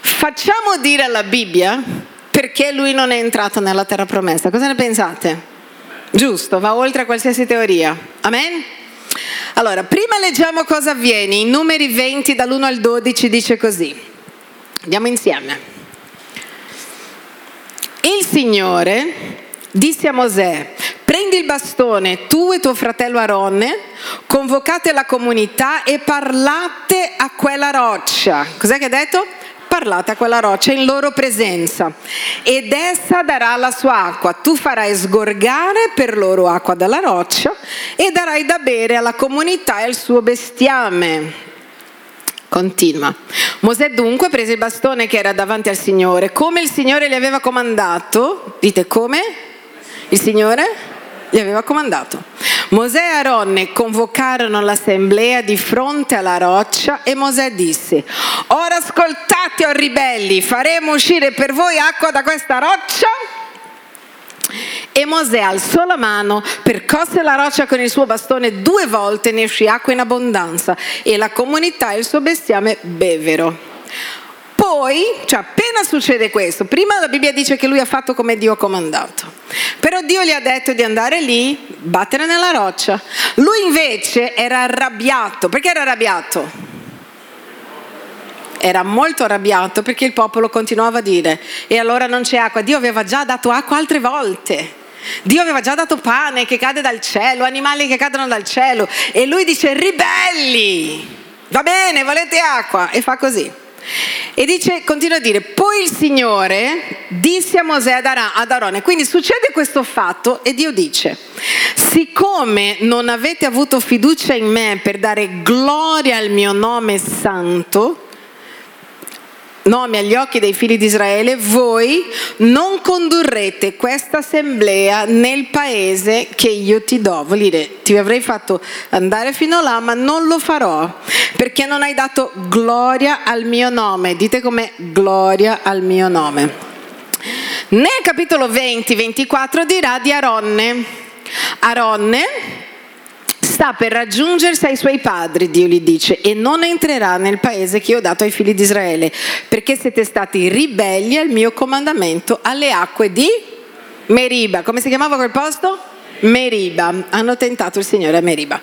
[0.00, 1.82] facciamo dire alla Bibbia
[2.30, 4.50] perché lui non è entrato nella terra promessa.
[4.50, 5.52] Cosa ne pensate?
[6.10, 7.96] Giusto, va oltre a qualsiasi teoria.
[8.20, 8.62] Amen?
[9.54, 11.36] Allora, prima leggiamo cosa avviene.
[11.36, 13.98] In numeri 20 dall'1 al 12 dice così.
[14.82, 15.72] Andiamo insieme.
[18.04, 19.14] Il Signore
[19.70, 20.74] disse a Mosè,
[21.06, 23.78] prendi il bastone tu e tuo fratello Aronne,
[24.26, 28.44] convocate la comunità e parlate a quella roccia.
[28.58, 29.26] Cos'è che ha detto?
[29.66, 31.90] parlate a quella roccia in loro presenza
[32.42, 34.34] ed essa darà la sua acqua.
[34.34, 37.56] Tu farai sgorgare per loro acqua dalla roccia
[37.96, 41.53] e darai da bere alla comunità e al suo bestiame.
[42.48, 43.14] Continua.
[43.60, 47.40] Mosè dunque prese il bastone che era davanti al Signore, come il Signore gli aveva
[47.40, 48.56] comandato.
[48.60, 49.20] Dite come?
[50.08, 50.92] Il Signore?
[51.34, 52.22] gli aveva comandato.
[52.68, 58.04] Mosè e Aronne convocarono l'assemblea di fronte alla roccia e Mosè disse,
[58.48, 63.08] ora ascoltate o ribelli, faremo uscire per voi acqua da questa roccia?
[64.92, 69.44] E Mosè alzò la mano, percosse la roccia con il suo bastone due volte, ne
[69.44, 73.72] uscì acqua in abbondanza e la comunità e il suo bestiame bevvero.
[74.54, 78.52] Poi, cioè appena succede questo, prima la Bibbia dice che lui ha fatto come Dio
[78.52, 79.30] ha comandato,
[79.80, 83.00] però Dio gli ha detto di andare lì, battere nella roccia.
[83.34, 86.73] Lui invece era arrabbiato, perché era arrabbiato?
[88.66, 92.62] Era molto arrabbiato perché il popolo continuava a dire e allora non c'è acqua.
[92.62, 94.72] Dio aveva già dato acqua altre volte.
[95.22, 99.26] Dio aveva già dato pane che cade dal cielo, animali che cadono dal cielo e
[99.26, 101.06] lui dice ribelli,
[101.48, 103.52] va bene, volete acqua e fa così.
[104.32, 109.50] E dice, continua a dire, poi il Signore disse a Mosè ad Arone, quindi succede
[109.52, 111.18] questo fatto e Dio dice,
[111.74, 118.03] siccome non avete avuto fiducia in me per dare gloria al mio nome santo,
[119.64, 122.04] nome agli occhi dei figli di Israele, voi
[122.38, 127.24] non condurrete questa assemblea nel paese che io ti do.
[127.24, 128.60] Vuol dire, ti avrei fatto
[128.90, 130.90] andare fino là, ma non lo farò,
[131.36, 134.16] perché non hai dato gloria al mio nome.
[134.16, 136.72] Dite come gloria al mio nome.
[137.68, 140.84] Nel capitolo 20-24 dirà di Aronne.
[141.60, 142.72] Aronne
[143.54, 147.92] sta per raggiungersi ai suoi padri, Dio gli dice, e non entrerà nel paese che
[147.92, 149.12] io ho dato ai figli di Israele,
[149.48, 153.28] perché siete stati ribelli al mio comandamento alle acque di
[154.06, 154.62] Meriba.
[154.62, 155.78] Come si chiamava quel posto?
[156.20, 156.92] Meriba.
[157.10, 158.60] Hanno tentato il Signore a Meriba.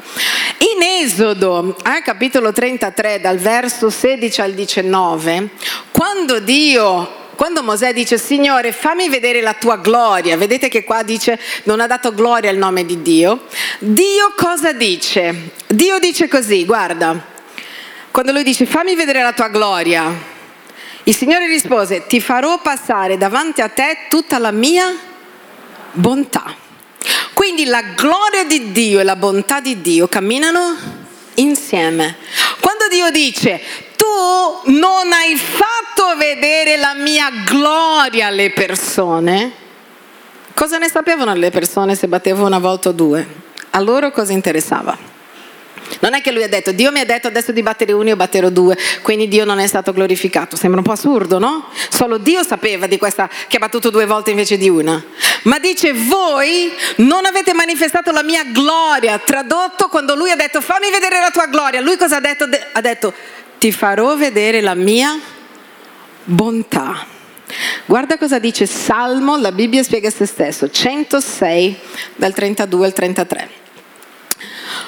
[0.76, 5.50] In Esodo, al capitolo 33, dal verso 16 al 19,
[5.92, 11.40] quando Dio quando Mosè dice Signore fammi vedere la tua gloria, vedete che qua dice
[11.64, 13.48] non ha dato gloria al nome di Dio,
[13.80, 15.50] Dio cosa dice?
[15.66, 17.20] Dio dice così, guarda,
[18.12, 20.14] quando lui dice fammi vedere la tua gloria,
[21.02, 24.96] il Signore rispose ti farò passare davanti a te tutta la mia
[25.94, 26.56] bontà.
[27.34, 30.78] Quindi la gloria di Dio e la bontà di Dio camminano
[31.36, 32.18] insieme.
[32.60, 33.90] Quando Dio dice
[34.66, 39.52] non hai fatto vedere la mia gloria alle persone,
[40.54, 43.26] cosa ne sapevano le persone se battevo una volta o due?
[43.72, 45.10] A loro cosa interessava?
[46.00, 48.16] Non è che lui ha detto, Dio mi ha detto adesso di battere uno, io
[48.16, 50.56] batterò due, quindi Dio non è stato glorificato.
[50.56, 51.68] Sembra un po' assurdo, no?
[51.90, 55.04] Solo Dio sapeva di questa che ha battuto due volte invece di una.
[55.44, 59.20] Ma dice, voi non avete manifestato la mia gloria.
[59.20, 61.82] Tradotto quando lui ha detto, fammi vedere la tua gloria.
[61.82, 62.48] Lui cosa ha detto?
[62.72, 63.14] Ha detto,
[63.62, 65.20] ti farò vedere la mia
[66.24, 67.06] bontà.
[67.86, 71.78] Guarda cosa dice Salmo, la Bibbia spiega se stesso, 106
[72.16, 73.50] dal 32 al 33.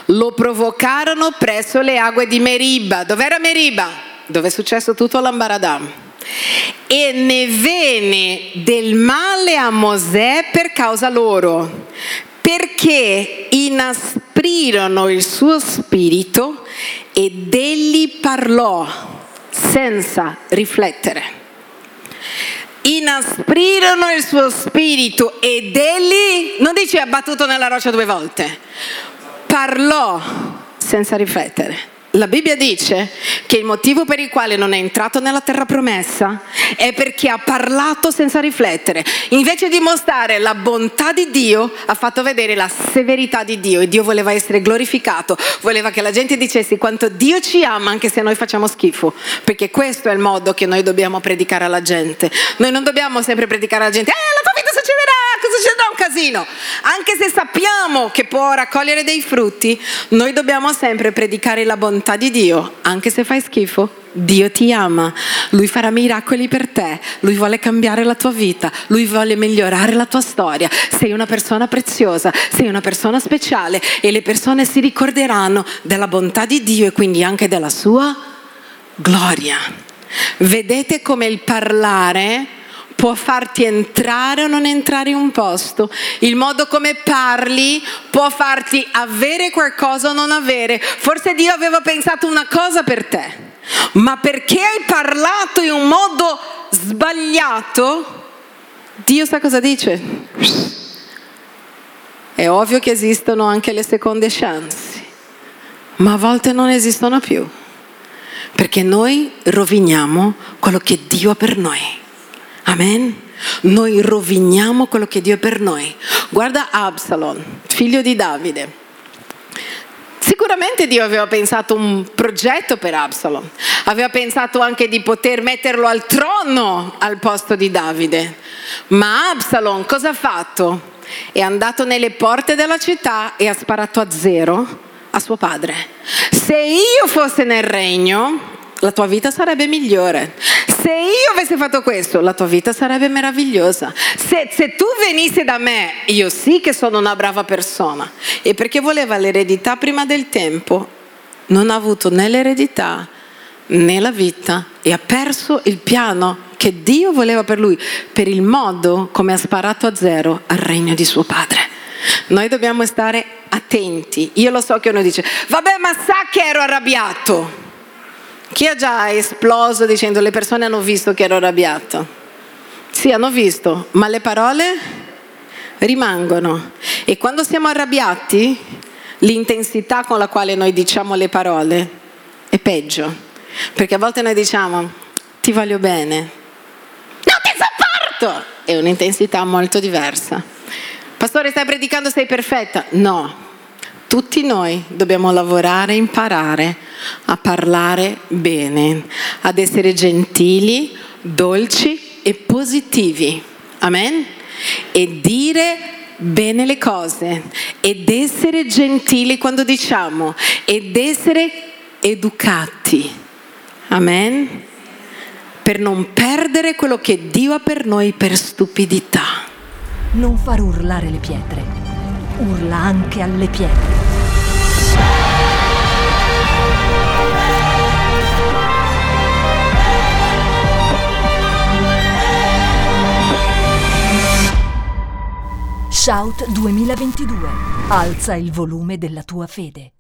[0.06, 3.04] Lo provocarono presso le acque di Meriba.
[3.04, 3.90] Dov'era Meriba?
[4.26, 5.92] Dove è successo tutto l'ambaradam.
[6.88, 11.90] E ne venne del male a Mosè per causa loro,
[12.44, 16.68] perché inasprirono il suo spirito
[17.14, 18.86] ed egli parlò
[19.50, 21.42] senza riflettere.
[22.82, 28.60] Inasprirono il suo spirito ed egli, non dice ha battuto nella roccia due volte,
[29.48, 30.22] parlò
[30.76, 31.93] senza riflettere.
[32.16, 33.10] La Bibbia dice
[33.48, 36.44] che il motivo per il quale non è entrato nella terra promessa
[36.76, 39.04] è perché ha parlato senza riflettere.
[39.30, 43.88] Invece di mostrare la bontà di Dio, ha fatto vedere la severità di Dio e
[43.88, 48.22] Dio voleva essere glorificato, voleva che la gente dicesse quanto Dio ci ama anche se
[48.22, 52.30] noi facciamo schifo, perché questo è il modo che noi dobbiamo predicare alla gente.
[52.58, 55.96] Noi non dobbiamo sempre predicare alla gente, eh la tua vita succederà, cosa succederà un
[56.14, 56.46] casino.
[56.84, 62.30] Anche se sappiamo che può raccogliere dei frutti, noi dobbiamo sempre predicare la bontà di
[62.30, 64.02] Dio, anche se fai schifo.
[64.16, 65.12] Dio ti ama,
[65.52, 70.06] Lui farà miracoli per te, Lui vuole cambiare la tua vita, Lui vuole migliorare la
[70.06, 70.70] tua storia.
[70.92, 76.46] Sei una persona preziosa, sei una persona speciale e le persone si ricorderanno della bontà
[76.46, 78.16] di Dio e quindi anche della sua
[78.96, 79.58] gloria.
[80.38, 82.62] Vedete come il parlare
[82.96, 85.90] può farti entrare o non entrare in un posto,
[86.20, 90.80] il modo come parli può farti avere qualcosa o non avere.
[90.80, 93.52] Forse Dio aveva pensato una cosa per te,
[93.94, 96.40] ma perché hai parlato in un modo
[96.72, 98.22] sbagliato,
[99.06, 100.02] Dio sa cosa dice?
[102.36, 105.04] È ovvio che esistono anche le seconde chance,
[105.98, 107.48] ma a volte non esistono più,
[108.56, 112.02] perché noi roviniamo quello che Dio ha per noi.
[112.64, 113.22] Amen.
[113.62, 115.94] Noi roviniamo quello che Dio è per noi.
[116.30, 118.82] Guarda Absalom, figlio di Davide.
[120.20, 123.48] Sicuramente Dio aveva pensato un progetto per Absalom,
[123.86, 128.38] aveva pensato anche di poter metterlo al trono al posto di Davide.
[128.88, 130.92] Ma Absalom cosa ha fatto?
[131.32, 135.76] È andato nelle porte della città e ha sparato a zero a suo padre.
[136.32, 138.40] Se io fossi nel regno,
[138.80, 140.34] la tua vita sarebbe migliore.
[140.84, 143.94] Se io avessi fatto questo, la tua vita sarebbe meravigliosa.
[144.18, 148.12] Se, se, tu venissi da me, io sì che sono una brava persona.
[148.42, 150.86] E perché voleva l'eredità prima del tempo,
[151.48, 153.08] non ha avuto né l'eredità
[153.68, 157.80] né la vita e ha perso il piano che Dio voleva per lui,
[158.12, 161.60] per il modo come ha sparato a zero al regno di suo padre.
[162.28, 164.32] Noi dobbiamo stare attenti.
[164.34, 167.63] Io lo so che uno dice, vabbè ma sa che ero arrabbiato.
[168.54, 172.06] Chi ha già esploso dicendo le persone hanno visto che ero arrabbiato?
[172.92, 174.64] Sì, hanno visto, ma le parole
[175.80, 176.72] rimangono.
[177.04, 178.56] E quando siamo arrabbiati,
[179.20, 181.90] l'intensità con la quale noi diciamo le parole
[182.48, 183.12] è peggio.
[183.74, 184.92] Perché a volte noi diciamo,
[185.42, 186.18] ti voglio bene.
[186.20, 188.46] Non ti sopporto!
[188.66, 190.42] È un'intensità molto diversa.
[191.18, 192.86] Pastore, stai predicando, sei perfetta?
[192.90, 193.43] No,
[194.14, 196.76] tutti noi dobbiamo lavorare e imparare
[197.26, 199.06] a parlare bene,
[199.42, 203.42] ad essere gentili, dolci e positivi.
[203.80, 204.24] Amen?
[204.92, 205.78] E dire
[206.18, 207.42] bene le cose
[207.80, 211.50] ed essere gentili quando diciamo ed essere
[212.00, 213.10] educati.
[213.88, 214.62] Amen?
[215.64, 219.50] Per non perdere quello che Dio ha per noi per stupidità.
[220.12, 221.83] Non far urlare le pietre,
[222.44, 224.02] urla anche alle pietre.
[235.90, 237.48] Shout 2022.
[237.88, 239.94] Alza il volume della tua fede.